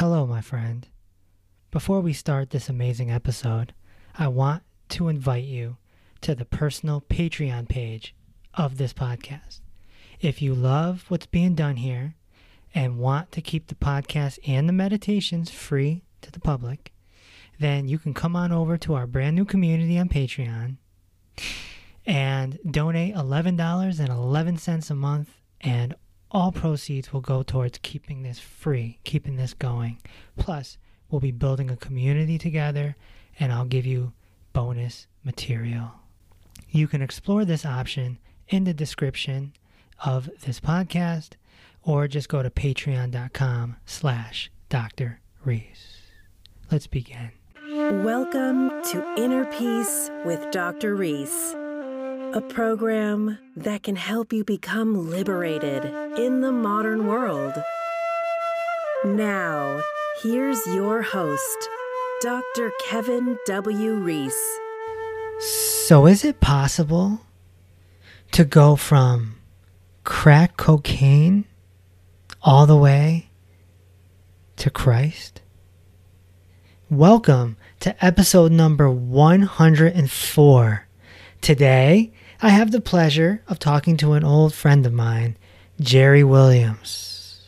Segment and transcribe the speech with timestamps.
[0.00, 0.86] Hello, my friend.
[1.70, 3.74] Before we start this amazing episode,
[4.16, 5.76] I want to invite you
[6.22, 8.14] to the personal Patreon page
[8.54, 9.60] of this podcast.
[10.18, 12.14] If you love what's being done here
[12.74, 16.94] and want to keep the podcast and the meditations free to the public,
[17.58, 20.76] then you can come on over to our brand new community on Patreon
[22.06, 25.28] and donate $11.11 a month
[25.60, 25.94] and
[26.30, 29.98] all proceeds will go towards keeping this free, keeping this going.
[30.36, 30.78] Plus,
[31.10, 32.96] we'll be building a community together
[33.38, 34.12] and I'll give you
[34.52, 35.92] bonus material.
[36.70, 39.54] You can explore this option in the description
[40.04, 41.30] of this podcast
[41.82, 45.20] or just go to patreon.com slash Dr.
[45.44, 46.02] Reese.
[46.70, 47.32] Let's begin.
[47.68, 50.94] Welcome to Inner Peace with Dr.
[50.94, 51.54] Reese,
[52.32, 55.84] a program that can help you become liberated
[56.16, 57.52] in the modern world.
[59.04, 59.82] Now,
[60.22, 61.68] here's your host,
[62.20, 62.70] Dr.
[62.84, 63.94] Kevin W.
[63.94, 64.58] Reese.
[65.40, 67.22] So, is it possible
[68.30, 69.40] to go from
[70.04, 71.46] crack cocaine
[72.42, 73.30] all the way
[74.56, 75.40] to Christ?
[76.88, 80.86] Welcome to episode number 104.
[81.40, 85.36] Today, I have the pleasure of talking to an old friend of mine,
[85.78, 87.46] Gerry Williams.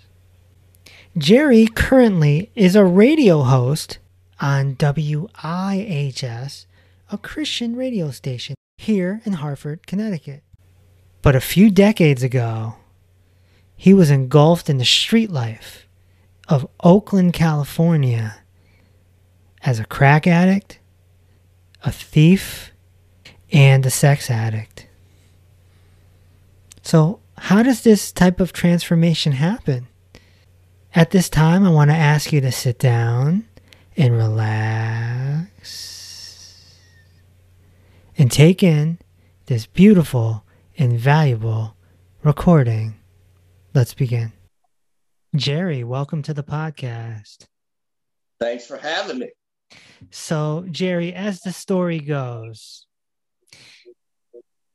[1.16, 3.98] Gerry currently is a radio host
[4.38, 6.66] on WIHS,
[7.10, 10.42] a Christian radio station here in Hartford, Connecticut.
[11.22, 12.74] But a few decades ago,
[13.74, 15.88] he was engulfed in the street life
[16.48, 18.42] of Oakland, California
[19.62, 20.80] as a crack addict,
[21.82, 22.72] a thief,
[23.52, 24.71] and a sex addict.
[26.92, 29.88] So, how does this type of transformation happen?
[30.94, 33.48] At this time, I want to ask you to sit down
[33.96, 35.48] and relax
[38.18, 38.98] and take in
[39.46, 40.44] this beautiful
[40.76, 41.76] and valuable
[42.22, 42.96] recording.
[43.72, 44.34] Let's begin.
[45.34, 47.46] Gerry, welcome to the podcast.
[48.38, 49.30] Thanks for having me.
[50.10, 52.86] So, Gerry, as the story goes,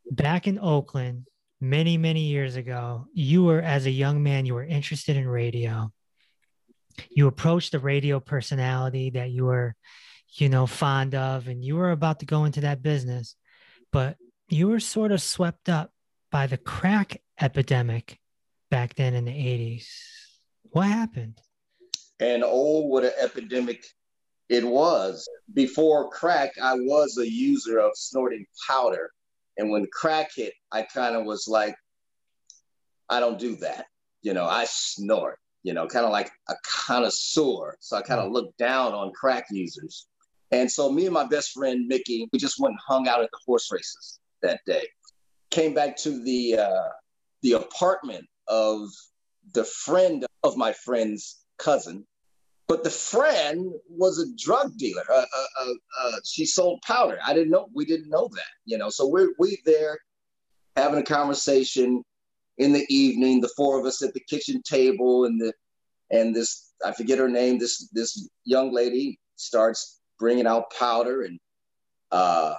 [0.09, 1.27] back in Oakland,
[1.59, 5.91] many, many years ago, you were, as a young man, you were interested in radio.
[7.09, 9.75] You approached the radio personality that you were,
[10.34, 13.35] you know, fond of, and you were about to go into that business,
[13.91, 14.18] but
[14.50, 15.91] you were sort of swept up
[16.31, 18.19] by the crack epidemic
[18.69, 19.88] back then in the 80s.
[20.72, 21.39] What happened?
[22.19, 23.85] And oh, what an epidemic
[24.50, 25.28] it was.
[25.53, 29.12] Before crack, I was a user of snorting powder.
[29.57, 31.75] And when crack hit, I kind of was like,
[33.09, 33.85] I don't do that.
[34.22, 37.78] You know, I snort, you know, kind of like a connoisseur.
[37.79, 40.07] So I kind of looked down on crack users.
[40.51, 43.29] And so me and my best friend, Mickey, we just went and hung out at
[43.31, 44.88] the horse races that day.
[45.51, 46.89] Came back to the uh,
[47.41, 48.89] the apartment of
[49.53, 52.06] the friend of my friend's cousin,
[52.67, 55.03] but the friend was a drug dealer.
[55.09, 55.73] Uh, uh, uh,
[56.03, 57.17] uh, she sold powder.
[57.25, 57.69] I didn't know.
[57.73, 58.89] We didn't know that, you know.
[58.89, 59.97] So we're we there
[60.75, 62.03] having a conversation
[62.57, 63.39] in the evening.
[63.39, 65.53] The four of us at the kitchen table, and the
[66.11, 67.57] and this I forget her name.
[67.57, 71.39] This this young lady starts bringing out powder and
[72.11, 72.56] uh,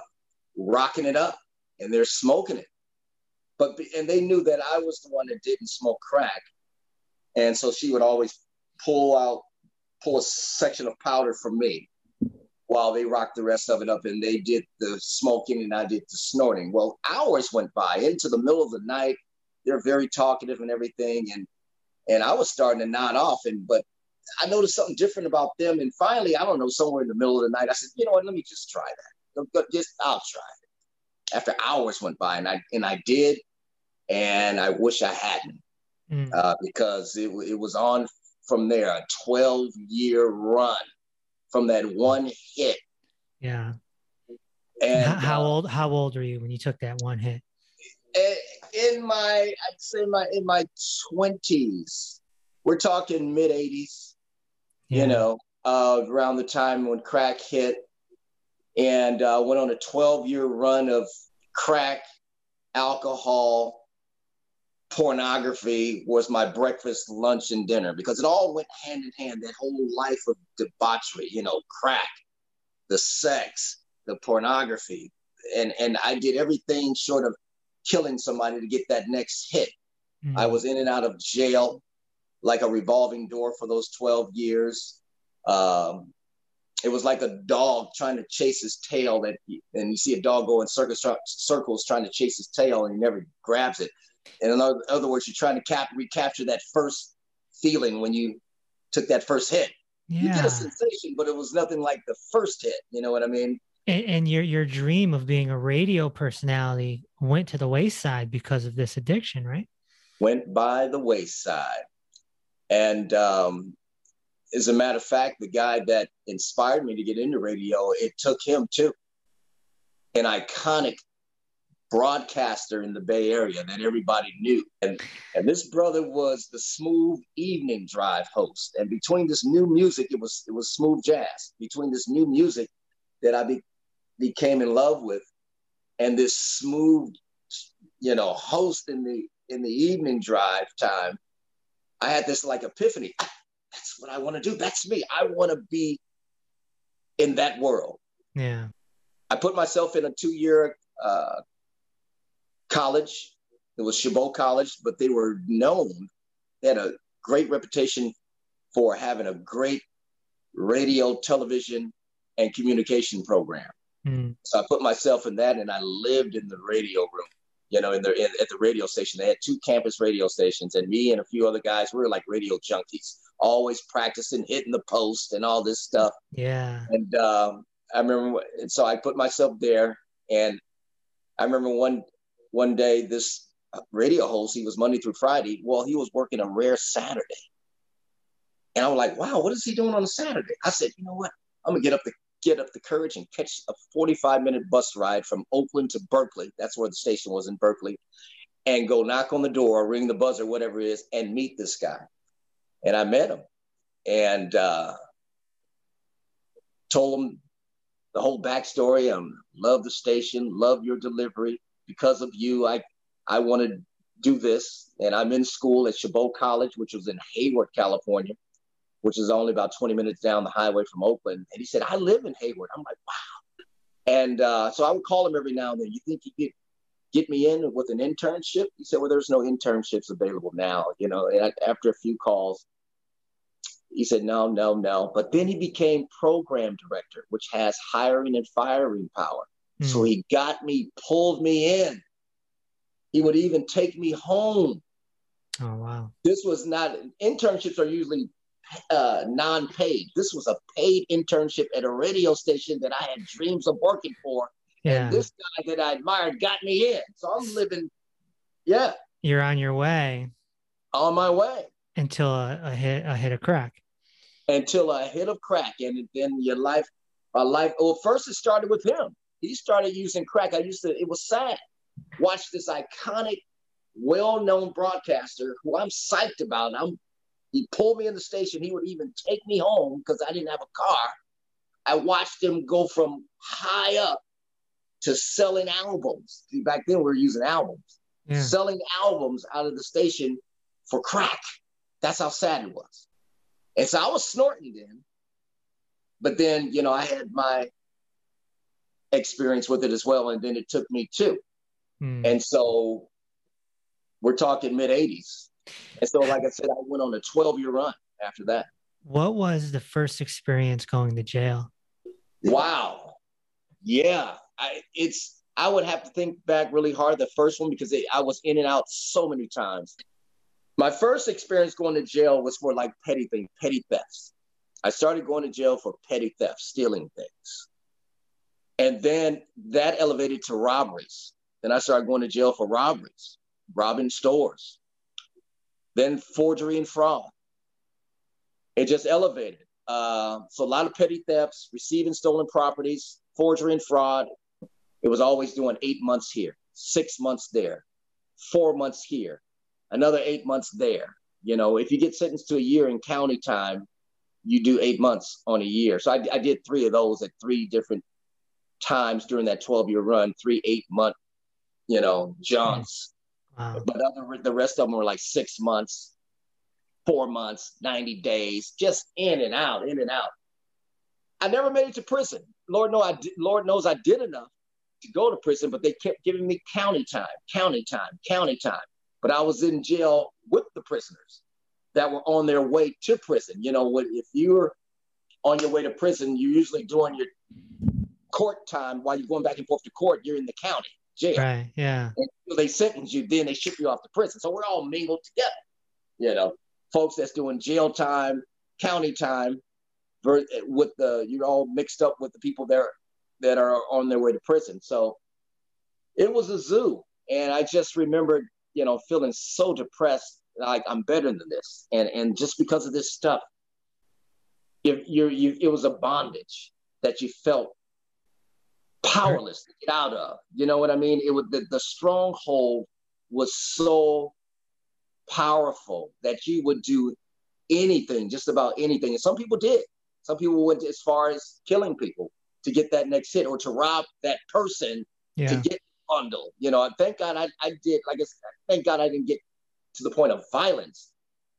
[0.57, 1.37] rocking it up,
[1.79, 2.67] and they're smoking it.
[3.59, 6.41] But and they knew that I was the one that didn't smoke crack,
[7.35, 8.33] and so she would always
[8.83, 9.41] pull out
[10.03, 11.89] pull a section of powder from me
[12.67, 15.85] while they rocked the rest of it up and they did the smoking and I
[15.85, 16.71] did the snorting.
[16.71, 19.15] Well, hours went by into the middle of the night.
[19.65, 21.27] They're very talkative and everything.
[21.33, 21.47] And
[22.07, 23.39] and I was starting to nod off.
[23.45, 23.83] And but
[24.39, 25.79] I noticed something different about them.
[25.79, 28.05] And finally, I don't know, somewhere in the middle of the night, I said, you
[28.05, 29.65] know what, let me just try that.
[29.73, 31.35] Just I'll try it.
[31.35, 33.39] After hours went by and I and I did,
[34.09, 35.61] and I wish I hadn't.
[36.11, 36.29] Mm.
[36.33, 38.07] Uh, because it, it was on
[38.49, 40.75] from there, a 12 year run
[41.49, 42.77] from that one hit.
[43.39, 43.73] Yeah.
[44.81, 47.41] And how, uh, old how old were you when you took that one hit?
[48.73, 50.65] In my I'd say my in my
[51.13, 52.19] 20s.
[52.63, 54.15] We're talking mid 80s.
[54.89, 55.01] Yeah.
[55.03, 57.77] You know, uh, around the time when crack hit
[58.77, 61.07] and uh, went on a 12 year run of
[61.53, 62.01] crack,
[62.73, 63.78] alcohol,
[64.89, 69.43] pornography was my breakfast, lunch, and dinner because it all went hand in hand.
[69.43, 72.09] That whole life of debauchery, you know, crack,
[72.89, 75.11] the sex, the pornography,
[75.55, 77.35] and and I did everything short of
[77.85, 79.69] killing somebody to get that next hit.
[80.25, 80.37] Mm-hmm.
[80.37, 81.81] I was in and out of jail
[82.41, 85.01] like a revolving door for those 12 years.
[85.45, 86.13] Um,
[86.83, 89.35] it was like a dog trying to chase his tail that
[89.73, 92.95] and you see a dog go in circles circles trying to chase his tail and
[92.95, 93.91] he never grabs it
[94.41, 97.15] and in other, words you're trying to cap- recapture that first
[97.61, 98.39] feeling when you
[98.91, 99.71] took that first hit
[100.07, 100.21] yeah.
[100.21, 103.23] you get a sensation but it was nothing like the first hit you know what
[103.23, 107.67] i mean and, and your your dream of being a radio personality went to the
[107.67, 109.67] wayside because of this addiction right
[110.19, 111.83] went by the wayside
[112.69, 113.73] and um,
[114.53, 118.13] as a matter of fact, the guy that inspired me to get into radio, it
[118.17, 118.93] took him too.
[120.15, 120.95] An iconic
[121.91, 124.63] broadcaster in the Bay Area that everybody knew.
[124.81, 124.99] And,
[125.35, 128.75] and this brother was the smooth evening drive host.
[128.77, 131.53] And between this new music, it was it was smooth jazz.
[131.59, 132.69] Between this new music
[133.21, 133.61] that I be,
[134.19, 135.23] became in love with
[135.97, 137.13] and this smooth,
[137.99, 141.17] you know, host in the in the evening drive time,
[142.01, 143.15] I had this like epiphany
[143.71, 144.55] that's what I want to do.
[144.55, 145.03] That's me.
[145.09, 145.99] I want to be
[147.17, 147.99] in that world.
[148.35, 148.67] Yeah.
[149.29, 151.41] I put myself in a two year uh,
[152.69, 153.35] college.
[153.77, 156.09] It was Chabot College, but they were known.
[156.61, 156.93] They had a
[157.23, 158.13] great reputation
[158.73, 159.81] for having a great
[160.53, 161.91] radio, television,
[162.37, 163.69] and communication program.
[164.05, 164.35] Mm.
[164.43, 167.27] So I put myself in that and I lived in the radio room
[167.69, 169.19] you know, in the in, at the radio station.
[169.19, 172.09] They had two campus radio stations, and me and a few other guys, we were
[172.09, 176.13] like radio junkies, always practicing, hitting the post, and all this stuff.
[176.31, 176.81] Yeah.
[176.89, 177.63] And um,
[177.93, 179.97] I remember, and so I put myself there,
[180.31, 180.59] and
[181.37, 182.03] I remember one
[182.51, 183.47] one day this
[183.91, 185.61] radio host, he was Monday through Friday.
[185.63, 187.23] Well, he was working a rare Saturday,
[188.75, 191.05] and I was like, "Wow, what is he doing on a Saturday?" I said, "You
[191.05, 191.31] know what?
[191.65, 192.11] I'm gonna get up the
[192.41, 196.51] get up the courage and catch a 45 minute bus ride from Oakland to Berkeley.
[196.57, 197.97] That's where the station was in Berkeley.
[198.65, 201.77] And go knock on the door, ring the buzzer, whatever it is, and meet this
[201.77, 201.99] guy.
[202.85, 203.41] And I met him
[204.05, 204.93] and uh,
[206.91, 207.39] told him
[208.13, 209.11] the whole backstory.
[209.13, 211.59] Um, love the station, love your delivery.
[211.89, 212.81] Because of you, I
[213.27, 213.81] I want to
[214.21, 214.91] do this.
[215.01, 218.35] And I'm in school at Chabot College, which was in Hayward, California
[219.01, 221.45] which is only about 20 minutes down the highway from Oakland.
[221.51, 222.69] And he said, I live in Hayward.
[222.75, 224.13] I'm like, wow.
[224.21, 225.91] And uh, so I would call him every now and then.
[225.91, 226.53] You think you could
[227.13, 228.65] get me in with an internship?
[228.77, 230.85] He said, well, there's no internships available now.
[230.97, 232.65] You know, and after a few calls,
[233.91, 235.11] he said, no, no, no.
[235.13, 239.43] But then he became program director, which has hiring and firing power.
[239.81, 239.85] Mm.
[239.85, 242.01] So he got me, pulled me in.
[243.11, 244.81] He would even take me home.
[245.61, 246.11] Oh, wow.
[246.23, 248.29] This was not, internships are usually
[248.89, 250.07] uh, non-paid.
[250.15, 254.13] This was a paid internship at a radio station that I had dreams of working
[254.23, 254.49] for.
[254.83, 255.05] Yeah.
[255.05, 257.01] And this guy that I admired got me in.
[257.15, 257.89] So I'm living,
[258.65, 258.93] yeah.
[259.21, 260.29] You're on your way.
[260.93, 261.65] On my way.
[261.97, 263.73] Until a, a hit a hit of crack.
[264.47, 265.73] Until a hit of crack.
[265.81, 266.87] And then your life,
[267.33, 269.15] my life, well, first it started with him.
[269.41, 270.53] He started using crack.
[270.53, 271.57] I used to, it was sad.
[272.19, 273.39] Watch this iconic,
[273.95, 276.73] well-known broadcaster who I'm psyched about.
[276.77, 276.97] I'm
[277.51, 278.63] he pulled me in the station.
[278.63, 281.09] He would even take me home because I didn't have a car.
[281.85, 284.21] I watched him go from high up
[285.01, 286.43] to selling albums.
[286.63, 288.41] Back then, we were using albums, yeah.
[288.41, 290.37] selling albums out of the station
[290.85, 291.39] for crack.
[292.01, 293.07] That's how sad it was.
[293.75, 294.99] And so I was snorting then.
[296.21, 297.69] But then, you know, I had my
[299.11, 300.29] experience with it as well.
[300.29, 301.37] And then it took me too.
[301.99, 302.25] Hmm.
[302.25, 303.07] And so
[304.21, 305.47] we're talking mid 80s.
[305.99, 307.93] And so, like I said, I went on a 12 year run
[308.25, 308.67] after that.
[309.03, 311.71] What was the first experience going to jail?
[312.43, 313.13] Wow.
[313.83, 314.35] Yeah.
[314.57, 318.05] I, it's, I would have to think back really hard the first one because it,
[318.13, 319.95] I was in and out so many times.
[320.77, 324.33] My first experience going to jail was for like petty things, petty thefts.
[324.83, 327.67] I started going to jail for petty theft, stealing things.
[328.79, 331.33] And then that elevated to robberies.
[331.61, 333.37] Then I started going to jail for robberies,
[333.75, 334.79] robbing stores,
[335.95, 337.29] then forgery and fraud.
[338.77, 339.59] It just elevated.
[339.85, 344.27] Uh, so a lot of petty thefts, receiving stolen properties, forgery and fraud.
[345.01, 347.83] It was always doing eight months here, six months there,
[348.51, 349.41] four months here,
[349.91, 351.15] another eight months there.
[351.43, 353.87] You know, if you get sentenced to a year in county time,
[354.45, 355.99] you do eight months on a year.
[355.99, 358.03] So I, I did three of those at three different
[358.79, 361.15] times during that 12 year run, three eight month,
[361.87, 362.41] you know, mm-hmm.
[362.41, 363.13] jaunts.
[363.57, 363.81] Wow.
[363.85, 366.13] But other, the rest of them were like six months,
[367.05, 370.29] four months, 90 days, just in and out, in and out.
[371.41, 372.41] I never made it to prison.
[372.69, 374.47] Lord, know I did, Lord knows I did enough
[375.01, 378.79] to go to prison, but they kept giving me county time, county time, county time.
[379.21, 381.41] But I was in jail with the prisoners
[381.95, 383.55] that were on their way to prison.
[383.59, 384.73] You know, if you're
[385.43, 387.27] on your way to prison, you're usually doing your
[388.31, 390.21] court time while you're going back and forth to court.
[390.23, 391.37] You're in the county jail.
[391.37, 391.71] Right.
[391.75, 392.11] Yeah.
[392.15, 394.39] And they sentence you, then they ship you off to prison.
[394.39, 395.51] So we're all mingled together.
[396.17, 396.53] You know,
[396.91, 398.41] folks that's doing jail time,
[398.81, 399.61] county time,
[400.23, 402.89] with the you're all mixed up with the people there
[403.41, 404.81] that are on their way to prison.
[404.81, 405.17] So
[406.17, 411.03] it was a zoo, and I just remembered, you know, feeling so depressed, like I'm
[411.03, 413.39] better than this, and and just because of this stuff,
[414.83, 417.73] you're you, it was a bondage that you felt
[419.03, 420.37] powerless to get out of.
[420.53, 421.21] You know what I mean?
[421.23, 422.85] It was the, the stronghold
[423.31, 424.33] was so
[425.29, 427.15] powerful that you would do
[427.69, 429.11] anything, just about anything.
[429.11, 429.81] And some people did.
[430.23, 432.31] Some people went as far as killing people
[432.63, 435.47] to get that next hit or to rob that person yeah.
[435.47, 435.79] to get
[436.09, 436.51] bundle.
[436.59, 439.39] You know, thank God I, I did, like I said, thank God I didn't get
[439.95, 441.11] to the point of violence,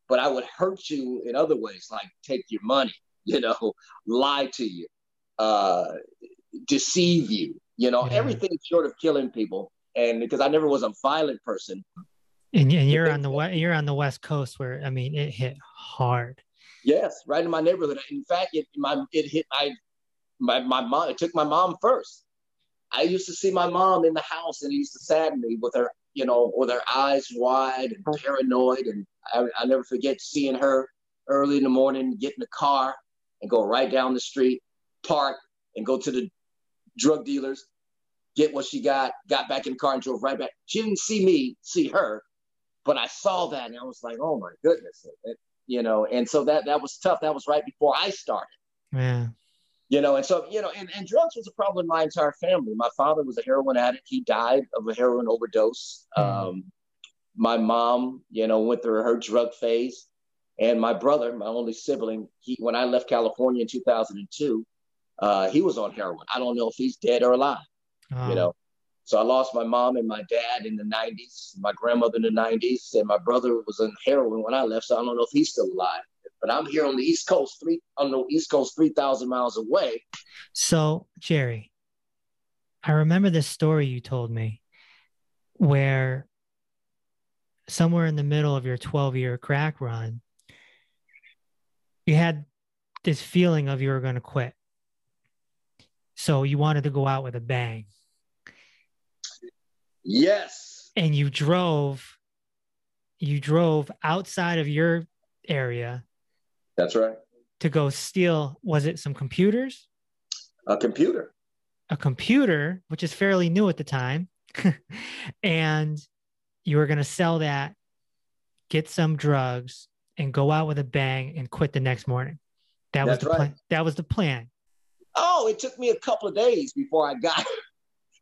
[0.08, 2.94] but I would hurt you in other ways, like take your money,
[3.24, 3.72] you know,
[4.06, 4.86] lie to you,
[5.38, 5.86] uh,
[6.66, 8.12] deceive you, you know, yeah.
[8.12, 9.72] everything short of killing people.
[9.96, 11.84] And because I never was a violent person.
[12.52, 15.30] And, and you're on the west, you're on the west coast where I mean it
[15.30, 16.42] hit hard.
[16.84, 17.98] Yes, right in my neighborhood.
[18.10, 19.70] In fact, it my it hit my
[20.40, 21.10] my my mom.
[21.10, 22.24] It took my mom first.
[22.92, 25.58] I used to see my mom in the house, and it used to sadden me
[25.60, 28.86] with her, you know, with her eyes wide and paranoid.
[28.86, 30.88] And I, I never forget seeing her
[31.28, 32.96] early in the morning, get in the car
[33.40, 34.62] and go right down the street,
[35.06, 35.36] park,
[35.76, 36.28] and go to the
[36.96, 37.66] drug dealers,
[38.36, 40.50] get what she got, got back in the car and drove right back.
[40.66, 42.22] She didn't see me, see her,
[42.84, 46.06] but I saw that and I was like, oh my goodness, it, you know.
[46.06, 47.20] And so that that was tough.
[47.20, 48.48] That was right before I started.
[48.92, 49.28] Yeah.
[49.88, 52.32] You know, and so you know, and, and drugs was a problem in my entire
[52.40, 52.72] family.
[52.76, 54.04] My father was a heroin addict.
[54.06, 56.06] He died of a heroin overdose.
[56.16, 56.22] Mm.
[56.22, 56.64] Um,
[57.36, 60.06] my mom, you know, went through her drug phase.
[60.60, 64.66] And my brother, my only sibling, he when I left California in 2002,
[65.20, 66.26] uh, he was on heroin.
[66.34, 67.58] I don't know if he's dead or alive.
[68.14, 68.28] Oh.
[68.28, 68.54] You know,
[69.04, 72.28] so I lost my mom and my dad in the 90s, my grandmother in the
[72.28, 74.86] 90s, and my brother was on heroin when I left.
[74.86, 76.02] So I don't know if he's still alive.
[76.40, 79.58] But I'm here on the East Coast, three on the East Coast, three thousand miles
[79.58, 80.04] away.
[80.52, 81.70] So Gerry,
[82.82, 84.62] I remember this story you told me,
[85.54, 86.26] where
[87.68, 90.20] somewhere in the middle of your 12 year crack run,
[92.06, 92.44] you had
[93.04, 94.54] this feeling of you were going to quit.
[96.20, 97.86] So you wanted to go out with a bang.
[100.04, 100.90] Yes.
[100.94, 102.18] And you drove
[103.18, 105.06] you drove outside of your
[105.48, 106.04] area.
[106.76, 107.16] That's right.
[107.60, 109.88] To go steal was it some computers?
[110.66, 111.32] A computer.
[111.88, 114.28] A computer, which is fairly new at the time.
[115.42, 115.98] and
[116.64, 117.74] you were going to sell that,
[118.68, 122.38] get some drugs and go out with a bang and quit the next morning.
[122.92, 123.36] That That's was the right.
[123.36, 123.54] plan.
[123.70, 124.49] That was the plan.
[125.14, 127.46] Oh, it took me a couple of days before I got it.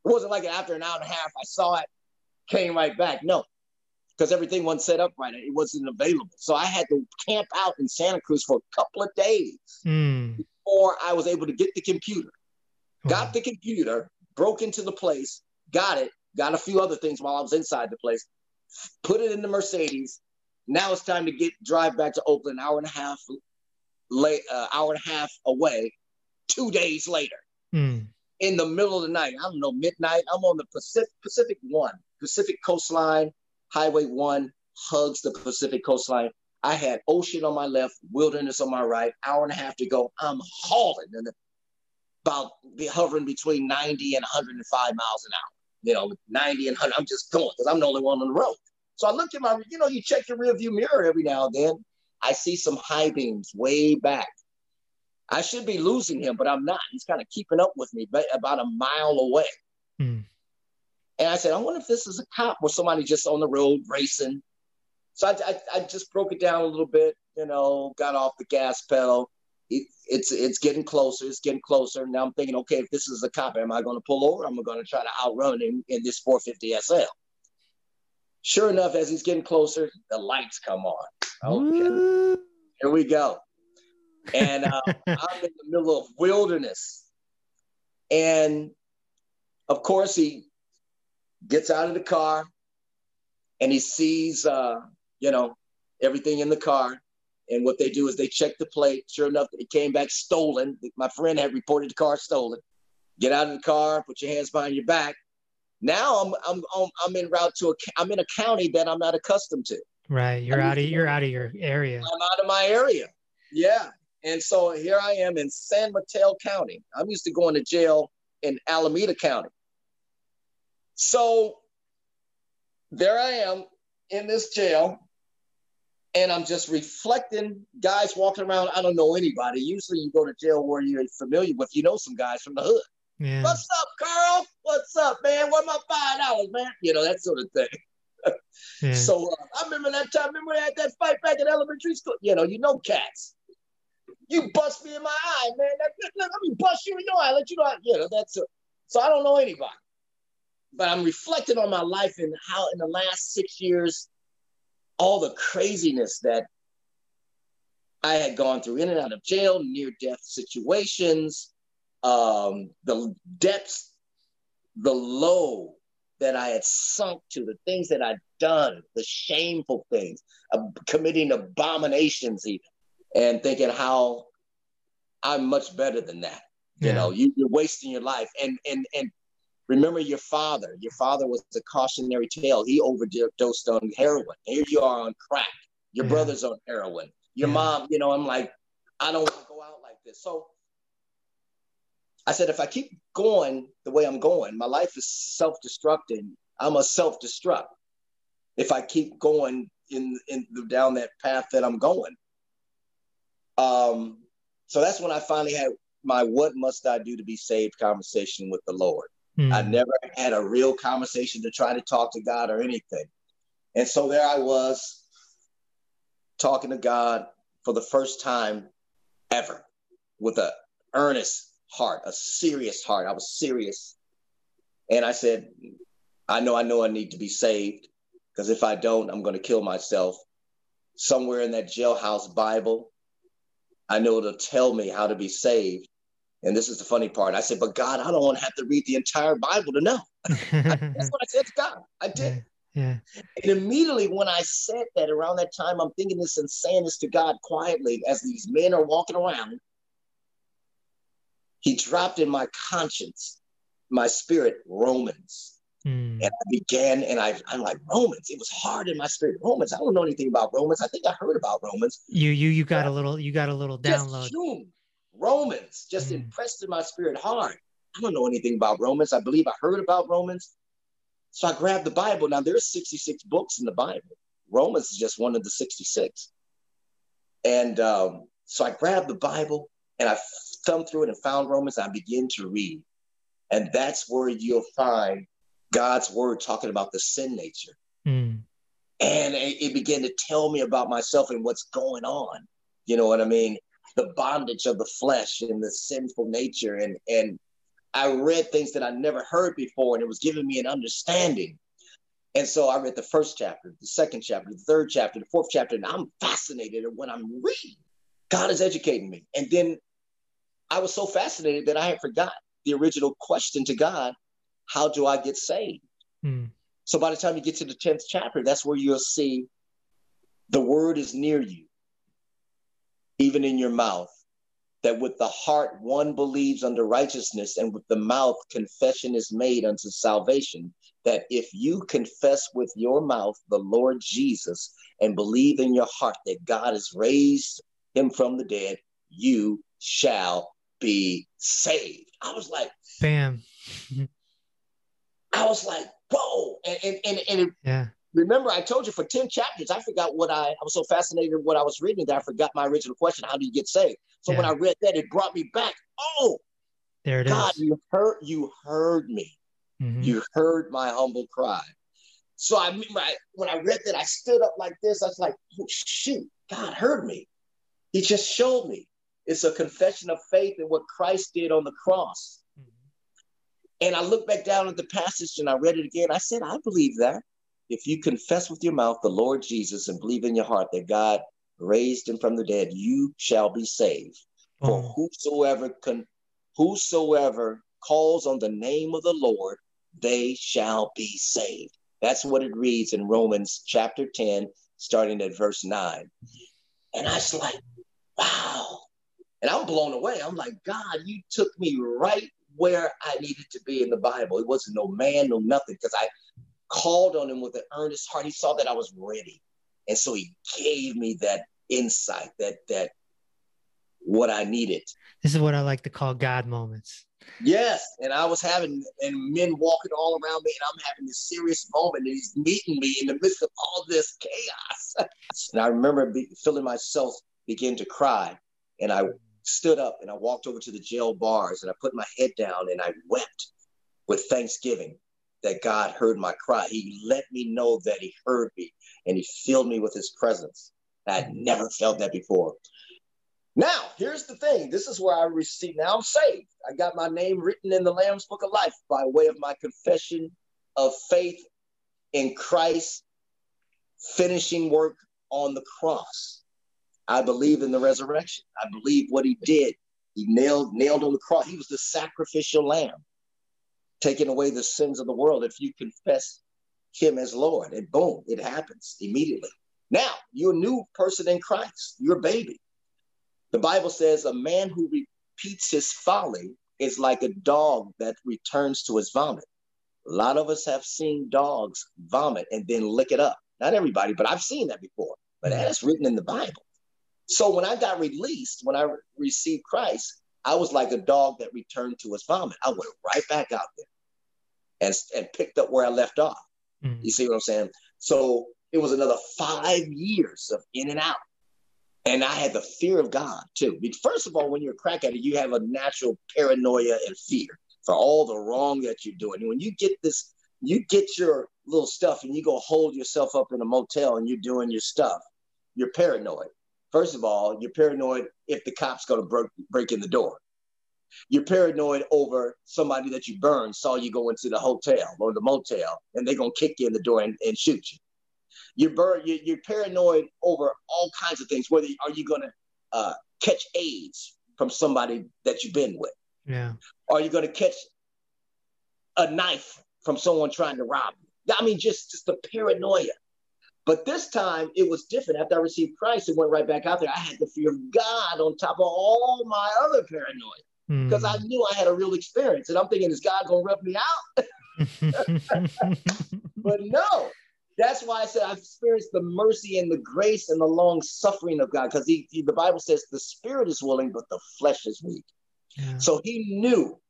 [0.05, 1.87] It wasn't like after an hour and a half, I saw it,
[2.49, 3.25] came right back.
[3.25, 3.45] No,
[4.17, 5.35] because everything wasn't set up right.
[5.35, 6.31] It wasn't available.
[6.39, 10.37] So I had to camp out in Santa Cruz for a couple of days mm.
[10.37, 12.31] before I was able to get the computer.
[13.07, 15.43] Got the computer, broke into the place,
[15.73, 18.27] got it, got a few other things while I was inside the place,
[19.03, 20.21] put it in the Mercedes.
[20.67, 23.19] Now it's time to get drive back to Oakland, hour and a half
[24.11, 25.93] late, uh, hour and a half away,
[26.49, 27.37] two days later
[27.75, 28.07] mm.
[28.41, 29.35] in the middle of the night.
[29.39, 30.23] I don't know, midnight.
[30.33, 33.31] I'm on the Pacific, Pacific One, Pacific Coastline,
[33.73, 36.31] Highway One hugs the Pacific Coastline.
[36.63, 39.87] I had ocean on my left, wilderness on my right, hour and a half to
[39.87, 40.13] go.
[40.21, 41.29] I'm hauling and
[42.25, 45.51] about be hovering between 90 and 105 miles an hour.
[45.83, 46.95] You know, 90 and 100.
[46.99, 48.57] I'm just going because I'm the only one on the road.
[48.97, 51.55] So I look at my, you know, you check your rearview mirror every now and
[51.55, 51.85] then.
[52.21, 54.29] I see some high beams way back.
[55.31, 56.81] I should be losing him, but I'm not.
[56.91, 59.47] He's kind of keeping up with me, but about a mile away.
[59.99, 60.21] Hmm.
[61.19, 63.49] And I said, I wonder if this is a cop or somebody just on the
[63.49, 64.43] road racing.
[65.15, 68.33] So I, I, I just broke it down a little bit, you know, got off
[68.39, 69.31] the gas pedal.
[69.69, 71.27] It, it's it's getting closer.
[71.27, 72.07] It's getting closer.
[72.07, 74.47] Now I'm thinking, okay, if this is a cop, am I going to pull over?
[74.47, 77.11] I'm going to try to outrun him in this 450 SL.
[78.43, 81.05] Sure enough, as he's getting closer, the lights come on.
[81.45, 82.41] Okay,
[82.81, 83.39] here we go
[84.35, 87.05] and uh, I'm in the middle of wilderness.
[88.11, 88.71] And
[89.69, 90.45] of course, he
[91.47, 92.45] gets out of the car
[93.61, 94.77] and he sees, uh,
[95.21, 95.57] you know,
[96.03, 97.01] everything in the car.
[97.51, 99.05] And what they do is they check the plate.
[99.09, 100.79] Sure enough, it came back stolen.
[100.97, 102.61] My friend had reported the car stolen.
[103.21, 105.17] Get out of the car, put your hands behind your back.
[105.81, 108.99] Now I'm I'm I'm, I'm in route to a I'm in a county that I'm
[108.99, 109.79] not accustomed to.
[110.09, 111.99] Right, you're I'm out of you're out of your area.
[111.99, 113.07] I'm out of my area.
[113.53, 113.91] Yeah,
[114.25, 116.83] And so here I am in San Mateo County.
[116.95, 118.11] I'm used to going to jail
[118.43, 119.49] in Alameda County.
[120.95, 121.59] So
[122.91, 123.65] there I am
[124.11, 124.99] in this jail,
[126.15, 128.71] and I'm just reflecting guys walking around.
[128.75, 129.61] I don't know anybody.
[129.61, 132.63] Usually you go to jail where you're familiar with, you know, some guys from the
[132.63, 132.83] hood.
[133.21, 133.43] Yeah.
[133.43, 134.47] What's up, Carl?
[134.63, 135.51] What's up, man?
[135.51, 136.71] Where my five dollars, man?
[136.83, 137.67] You know, that sort of thing.
[138.83, 138.95] yeah.
[138.95, 140.29] So uh, I remember that time.
[140.29, 142.15] Remember that that fight back in elementary school.
[142.21, 143.35] You know, you know cats.
[144.29, 145.69] You bust me in my eye, man.
[146.17, 147.33] Let, me bust you in your eye.
[147.33, 147.73] Let you know.
[147.83, 148.43] You know that's a,
[148.87, 149.73] so I don't know anybody,
[150.75, 154.09] but I'm reflecting on my life and how in the last six years,
[154.99, 156.45] all the craziness that
[158.03, 161.53] I had gone through in and out of jail, near death situations,
[162.03, 163.93] um, the depths,
[164.77, 165.75] the low
[166.21, 171.33] that I had sunk to, the things that I'd done, the shameful things, uh, committing
[171.33, 172.61] abominations, even,
[173.15, 174.27] and thinking how
[175.23, 176.43] I'm much better than that.
[176.81, 179.11] You know, you, you're wasting your life, and and and
[179.69, 180.77] remember your father.
[180.81, 182.65] Your father was a cautionary tale.
[182.65, 184.37] He overdosed on heroin.
[184.45, 185.49] Here you are on crack.
[185.93, 186.13] Your yeah.
[186.13, 187.09] brother's on heroin.
[187.35, 187.55] Your yeah.
[187.55, 187.87] mom.
[187.91, 188.53] You know, I'm like,
[189.01, 190.23] I don't want to go out like this.
[190.23, 190.47] So
[192.29, 196.31] I said, if I keep going the way I'm going, my life is self-destructing.
[196.61, 197.65] I'm a self-destruct
[198.57, 202.15] if I keep going in in the, down that path that I'm going.
[203.59, 204.19] Um,
[204.67, 205.69] so that's when I finally had
[206.05, 209.09] my "What must I do to be saved?" conversation with the Lord.
[209.39, 209.53] Mm.
[209.53, 213.05] I never had a real conversation to try to talk to God or anything,
[213.75, 215.05] and so there I was
[216.39, 217.27] talking to God
[217.65, 218.69] for the first time
[219.31, 219.65] ever
[220.19, 220.53] with a
[220.95, 223.07] earnest heart, a serious heart.
[223.07, 223.97] I was serious.
[224.91, 225.49] And I said,
[226.29, 227.89] I know, I know I need to be saved
[228.33, 230.17] because if I don't, I'm going to kill myself.
[230.97, 232.91] Somewhere in that jailhouse Bible,
[233.89, 235.89] I know it'll tell me how to be saved.
[236.43, 237.35] And this is the funny part.
[237.35, 239.81] I said, but God, I don't want to have to read the entire Bible to
[239.81, 239.99] know.
[240.53, 241.79] That's what I said to God.
[242.01, 242.45] I did.
[242.75, 242.99] Yeah.
[243.43, 246.99] And immediately when I said that around that time, I'm thinking this and saying this
[246.99, 249.59] to God quietly as these men are walking around
[251.61, 253.39] he dropped in my conscience,
[253.91, 255.58] my spirit, Romans.
[255.87, 256.19] Mm.
[256.21, 258.29] And I began, and I, I'm like Romans.
[258.31, 259.39] It was hard in my spirit.
[259.43, 259.73] Romans.
[259.73, 260.83] I don't know anything about Romans.
[260.83, 262.01] I think I heard about Romans.
[262.09, 264.31] You, you, you got a little, you got a little download.
[265.15, 266.17] Romans just mm.
[266.17, 267.57] impressed in my spirit hard.
[267.97, 269.13] I don't know anything about Romans.
[269.13, 270.55] I believe I heard about Romans.
[271.31, 272.29] So I grabbed the Bible.
[272.29, 274.17] Now there's 66 books in the Bible.
[274.51, 276.31] Romans is just one of the 66.
[277.45, 280.17] And um, so I grabbed the Bible and I
[280.67, 281.79] thumbed through it and found Romans.
[281.79, 282.83] I begin to read.
[283.51, 285.27] And that's where you'll find
[285.73, 287.77] God's word talking about the sin nature.
[288.07, 288.41] Mm.
[289.01, 292.47] And it, it began to tell me about myself and what's going on.
[292.87, 293.59] You know what I mean?
[293.97, 296.77] The bondage of the flesh and the sinful nature.
[296.77, 297.39] And, and
[297.95, 301.59] I read things that I never heard before, and it was giving me an understanding.
[302.35, 305.49] And so I read the first chapter, the second chapter, the third chapter, the fourth
[305.51, 307.77] chapter, and I'm fascinated at what I'm reading.
[308.29, 309.25] God is educating me.
[309.35, 309.79] And then
[310.71, 312.33] I was so fascinated that I had forgot
[312.65, 314.13] the original question to God
[314.69, 315.83] how do I get saved?
[316.23, 316.45] Hmm.
[316.85, 319.47] So by the time you get to the 10th chapter, that's where you'll see
[320.51, 321.67] the word is near you,
[323.19, 324.09] even in your mouth.
[324.85, 329.65] That with the heart one believes unto righteousness, and with the mouth confession is made
[329.65, 330.73] unto salvation.
[331.05, 336.17] That if you confess with your mouth the Lord Jesus and believe in your heart
[336.27, 337.61] that God has raised
[337.95, 338.79] him from the dead,
[339.11, 342.11] you shall be saved.
[342.23, 343.43] I was like, bam.
[345.33, 346.59] I was like, whoa.
[346.67, 347.87] And and and, and it, yeah.
[348.15, 351.35] Remember, I told you for 10 chapters, I forgot what I, I was so fascinated
[351.37, 353.69] with what I was reading that I forgot my original question, how do you get
[353.69, 353.99] saved?
[354.23, 354.39] So yeah.
[354.39, 355.75] when I read that, it brought me back.
[356.19, 356.39] Oh,
[357.05, 357.59] there it God, is.
[357.59, 359.37] you heard you heard me.
[359.81, 360.03] Mm-hmm.
[360.03, 361.63] You heard my humble cry.
[362.37, 365.03] So I, I when I read that, I stood up like this.
[365.03, 367.29] I was like, oh shoot, God heard me.
[367.93, 368.89] He just showed me.
[369.27, 372.38] It's a confession of faith in what Christ did on the cross.
[373.81, 376.11] And I look back down at the passage and I read it again.
[376.11, 377.23] I said, I believe that.
[377.71, 380.89] If you confess with your mouth the Lord Jesus and believe in your heart that
[380.89, 381.21] God
[381.59, 384.19] raised him from the dead, you shall be saved.
[384.61, 384.93] For mm.
[384.97, 386.07] whosoever con-
[386.57, 389.59] whosoever calls on the name of the Lord,
[390.01, 391.77] they shall be saved.
[392.01, 396.11] That's what it reads in Romans chapter 10, starting at verse 9.
[396.95, 397.61] And I was like,
[398.17, 398.79] wow,
[399.43, 400.21] and I'm blown away.
[400.25, 402.29] I'm like, God, you took me right
[402.59, 404.39] where I needed to be in the Bible.
[404.39, 406.09] It wasn't no man, no nothing, because I
[406.69, 408.25] called on him with an earnest heart.
[408.25, 409.41] He saw that I was ready.
[409.89, 412.91] And so he gave me that insight, that that
[414.01, 414.83] what I needed.
[415.23, 417.07] This is what I like to call God moments.
[417.41, 421.29] Yes, and I was having and men walking all around me, and I'm having this
[421.29, 425.09] serious moment, and he's meeting me in the midst of all this chaos.
[425.53, 427.15] and I remember be, feeling myself
[427.47, 428.39] begin to cry,
[428.81, 429.03] and I
[429.49, 432.31] stood up and I walked over to the jail bars, and I put my head
[432.37, 433.49] down and I wept
[434.07, 434.97] with thanksgiving
[435.43, 436.67] that God heard my cry.
[436.69, 438.73] He let me know that He heard me,
[439.07, 440.73] and He filled me with His presence.
[441.07, 442.55] I had never felt that before.
[443.57, 444.71] Now, here's the thing.
[444.71, 445.79] This is where I received.
[445.79, 446.49] Now I'm saved.
[446.69, 449.55] I got my name written in the Lamb's Book of Life by way of my
[449.61, 450.31] confession
[450.77, 451.41] of faith
[452.13, 453.03] in Christ
[454.17, 454.97] finishing work
[455.31, 456.38] on the cross.
[457.09, 458.45] I believe in the resurrection.
[458.63, 459.75] I believe what he did.
[460.15, 461.47] He nailed nailed on the cross.
[461.47, 463.05] He was the sacrificial lamb,
[464.01, 465.45] taking away the sins of the world.
[465.45, 466.41] If you confess
[466.93, 469.49] him as Lord, and boom, it happens immediately.
[469.91, 471.97] Now you're a new person in Christ.
[471.99, 472.61] You're a baby.
[473.53, 478.83] The Bible says a man who repeats his folly is like a dog that returns
[478.85, 479.45] to his vomit.
[480.07, 483.39] A lot of us have seen dogs vomit and then lick it up.
[483.61, 485.17] Not everybody, but I've seen that before.
[485.43, 486.63] But that's written in the Bible.
[487.29, 491.37] So when I got released, when I re- received Christ, I was like a dog
[491.41, 492.57] that returned to his vomit.
[492.63, 496.39] I went right back out there and, and picked up where I left off.
[496.85, 496.99] Mm.
[497.03, 497.71] You see what I'm saying?
[497.99, 501.17] So it was another five years of in and out.
[502.07, 503.79] And I had the fear of God too.
[504.03, 507.49] First of all, when you're a crack addict, you have a natural paranoia and fear
[507.85, 509.41] for all the wrong that you're doing.
[509.41, 513.35] And when you get this, you get your little stuff and you go hold yourself
[513.35, 515.21] up in a motel and you're doing your stuff,
[515.75, 516.49] you're paranoid.
[516.93, 520.39] First of all, you're paranoid if the cop's going to break, break in the door.
[521.29, 525.41] You're paranoid over somebody that you burned saw you go into the hotel or the
[525.41, 527.99] motel and they're going to kick you in the door and, and shoot you.
[528.77, 531.71] You're, bur- you're paranoid over all kinds of things.
[531.71, 532.53] Whether are you going to
[532.93, 536.13] uh, catch AIDS from somebody that you've been with?
[536.47, 536.73] Yeah.
[537.11, 537.75] Are you going to catch
[539.17, 541.55] a knife from someone trying to rob you?
[541.59, 543.05] I mean, just just the paranoia.
[543.89, 545.41] But this time it was different.
[545.41, 547.91] After I received Christ and went right back out there, I had the fear of
[547.91, 551.35] God on top of all my other paranoia because mm.
[551.35, 552.69] I knew I had a real experience.
[552.69, 554.45] And I'm thinking, is God going to rub me out?
[556.59, 557.31] but no,
[557.79, 561.59] that's why I said I've experienced the mercy and the grace and the long suffering
[561.63, 564.85] of God because he, he, the Bible says the spirit is willing, but the flesh
[564.85, 565.25] is weak.
[565.79, 565.97] Yeah.
[565.97, 567.01] So he knew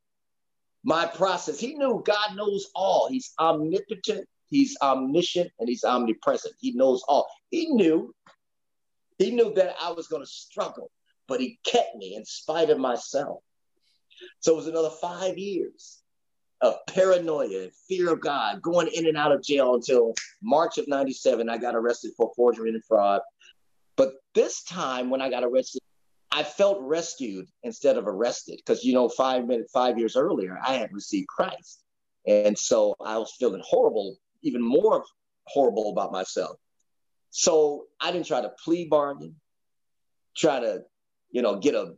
[0.85, 1.59] my process.
[1.59, 3.09] He knew God knows all.
[3.09, 6.55] He's omnipotent, he's omniscient, and he's omnipresent.
[6.59, 7.27] He knows all.
[7.49, 8.13] He knew,
[9.17, 10.91] he knew that I was going to struggle,
[11.27, 13.41] but he kept me in spite of myself.
[14.39, 16.01] So it was another five years
[16.61, 20.87] of paranoia and fear of God, going in and out of jail until March of
[20.87, 21.49] 97.
[21.49, 23.21] I got arrested for forgery and fraud.
[23.95, 25.81] But this time when I got arrested,
[26.31, 30.75] I felt rescued instead of arrested because, you know, five minutes, five years earlier, I
[30.75, 31.83] had received Christ.
[32.27, 35.03] And so I was feeling horrible, even more
[35.45, 36.57] horrible about myself.
[37.31, 39.35] So I didn't try to plea bargain,
[40.35, 40.83] try to,
[41.31, 41.93] you know, get a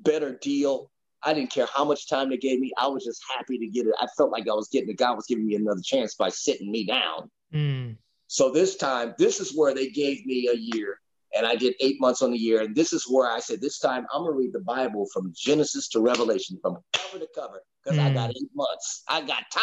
[0.00, 0.90] better deal.
[1.22, 2.72] I didn't care how much time they gave me.
[2.78, 3.94] I was just happy to get it.
[3.98, 6.70] I felt like I was getting, the God was giving me another chance by sitting
[6.70, 7.30] me down.
[7.52, 7.96] Mm.
[8.26, 11.00] So this time, this is where they gave me a year
[11.34, 12.62] and I did eight months on the year.
[12.62, 15.32] And this is where I said, this time I'm going to read the Bible from
[15.36, 18.04] Genesis to Revelation, from cover to cover, because mm.
[18.04, 19.02] I got eight months.
[19.08, 19.62] I got time.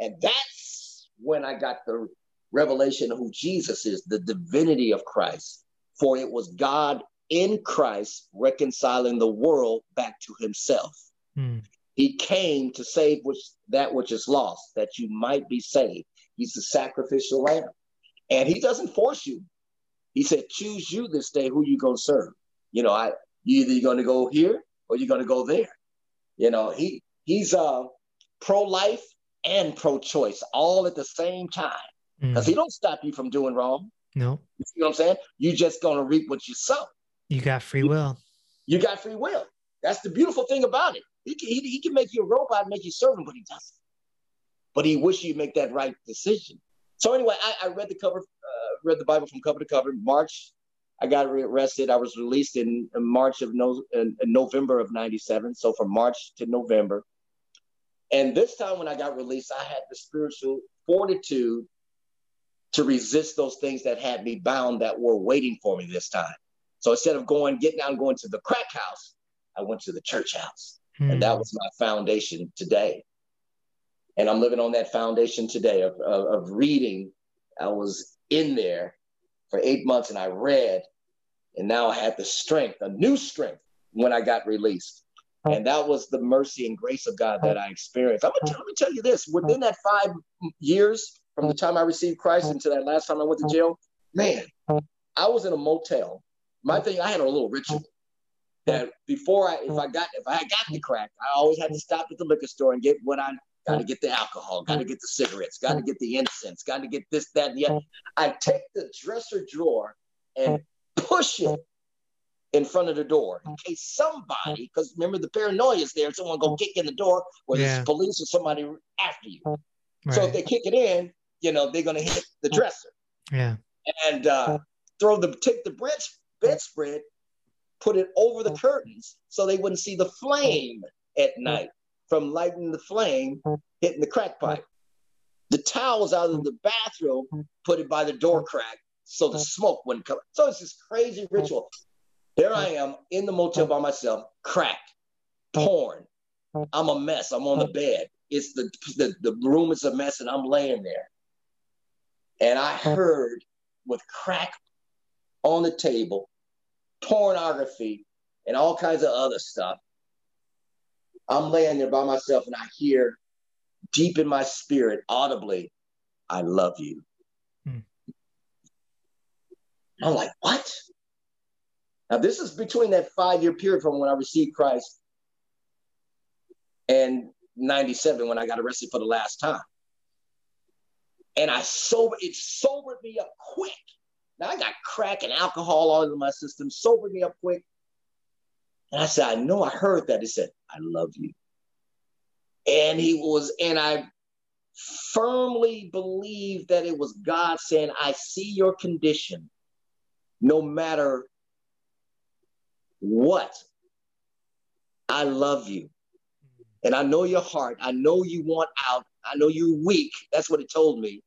[0.00, 0.85] And that's
[1.18, 2.08] when I got the
[2.52, 5.64] revelation of who Jesus is, the divinity of Christ.
[5.98, 10.96] For it was God in Christ reconciling the world back to himself.
[11.36, 11.62] Mm.
[11.94, 13.38] He came to save which,
[13.70, 16.06] that which is lost, that you might be saved.
[16.36, 17.64] He's the sacrificial lamb.
[18.30, 19.42] And he doesn't force you.
[20.12, 22.32] He said, choose you this day who you're gonna serve.
[22.72, 23.12] You know, I
[23.44, 25.68] you either gonna go here or you're gonna go there.
[26.36, 27.84] You know, he he's uh
[28.40, 29.02] pro-life
[29.46, 31.72] and pro-choice all at the same time.
[32.20, 32.48] Because mm.
[32.48, 33.90] he don't stop you from doing wrong.
[34.14, 34.40] No.
[34.58, 35.16] You see what I'm saying?
[35.38, 36.84] You're just gonna reap what you sow.
[37.28, 38.18] You got free will.
[38.66, 39.44] You got free will.
[39.82, 41.02] That's the beautiful thing about it.
[41.24, 43.34] He can, he, he can make you a robot and make you serve him, but
[43.34, 43.76] he doesn't.
[44.74, 46.60] But he wish you make that right decision.
[46.96, 49.92] So anyway, I, I read the cover, uh, read the Bible from cover to cover.
[50.02, 50.52] March,
[51.00, 51.90] I got arrested.
[51.90, 55.54] I was released in, in March of no, in, in November of '97.
[55.54, 57.04] So from March to November,
[58.12, 61.66] and this time when I got released, I had the spiritual fortitude
[62.72, 66.34] to resist those things that had me bound that were waiting for me this time.
[66.80, 69.14] So instead of going, getting out and going to the crack house,
[69.56, 70.78] I went to the church house.
[70.98, 71.10] Hmm.
[71.10, 73.04] And that was my foundation today.
[74.16, 77.12] And I'm living on that foundation today of, of, of reading.
[77.60, 78.94] I was in there
[79.50, 80.82] for eight months and I read,
[81.56, 83.60] and now I had the strength, a new strength
[83.92, 85.02] when I got released.
[85.52, 88.24] And that was the mercy and grace of God that I experienced.
[88.24, 90.12] I'm gonna, let me tell you this within that five
[90.60, 93.78] years from the time I received Christ until that last time I went to jail,
[94.14, 94.44] man,
[95.16, 96.22] I was in a motel.
[96.62, 97.82] My thing, I had a little ritual
[98.66, 101.78] that before I, if I got, if I got the crack, I always had to
[101.78, 103.30] stop at the liquor store and get what I
[103.68, 106.62] got to get the alcohol, got to get the cigarettes, got to get the incense,
[106.64, 107.80] got to get this, that, and the other.
[108.16, 109.94] I take the dresser drawer
[110.36, 110.60] and
[110.96, 111.60] push it
[112.56, 116.38] in front of the door in case somebody, because remember the paranoia is there, someone
[116.38, 117.76] go kick in the door, whether Yeah.
[117.80, 118.62] it's police or somebody
[119.00, 119.40] after you.
[120.12, 122.88] So if they kick it in, you know they're gonna hit the dresser.
[123.32, 123.56] Yeah.
[124.08, 124.58] and uh,
[124.98, 125.90] throw the take the bed
[126.40, 127.02] bedspread,
[127.80, 130.82] put it over the curtains so they wouldn't see the flame
[131.18, 131.68] at night
[132.08, 133.40] from lighting the flame
[133.80, 134.64] hitting the crack pipe.
[135.50, 137.26] The towels out of the bathroom,
[137.64, 140.18] put it by the door crack so the smoke wouldn't come.
[140.32, 141.70] So it's this crazy ritual.
[142.36, 144.78] There I am in the motel by myself, crack,
[145.54, 146.04] porn.
[146.72, 147.32] I'm a mess.
[147.32, 148.08] I'm on the bed.
[148.30, 151.08] It's the, the the room is a mess, and I'm laying there.
[152.40, 153.44] And I heard
[153.86, 154.52] with crack
[155.42, 156.28] on the table,
[157.02, 158.06] pornography,
[158.46, 159.78] and all kinds of other stuff.
[161.28, 163.16] I'm laying there by myself, and I hear
[163.92, 165.72] deep in my spirit, audibly,
[166.28, 167.02] "I love you."
[167.64, 167.78] Hmm.
[170.02, 170.72] I'm like, what?
[172.10, 175.00] Now, this is between that five year period from when I received Christ
[176.88, 179.60] and 97 when I got arrested for the last time.
[181.36, 183.72] And I sober, it sobered me up quick.
[184.38, 187.64] Now I got crack and alcohol all in my system, sobered me up quick.
[188.92, 190.20] And I said, I know I heard that.
[190.20, 191.32] He said, I love you.
[192.68, 194.08] And he was, and I
[195.12, 199.50] firmly believe that it was God saying, I see your condition
[200.40, 201.26] no matter
[203.00, 203.56] what.
[205.08, 205.88] I love you.
[206.84, 207.78] And I know your heart.
[207.80, 209.04] I know you want out.
[209.24, 210.12] I know you're weak.
[210.32, 211.22] That's what it told me.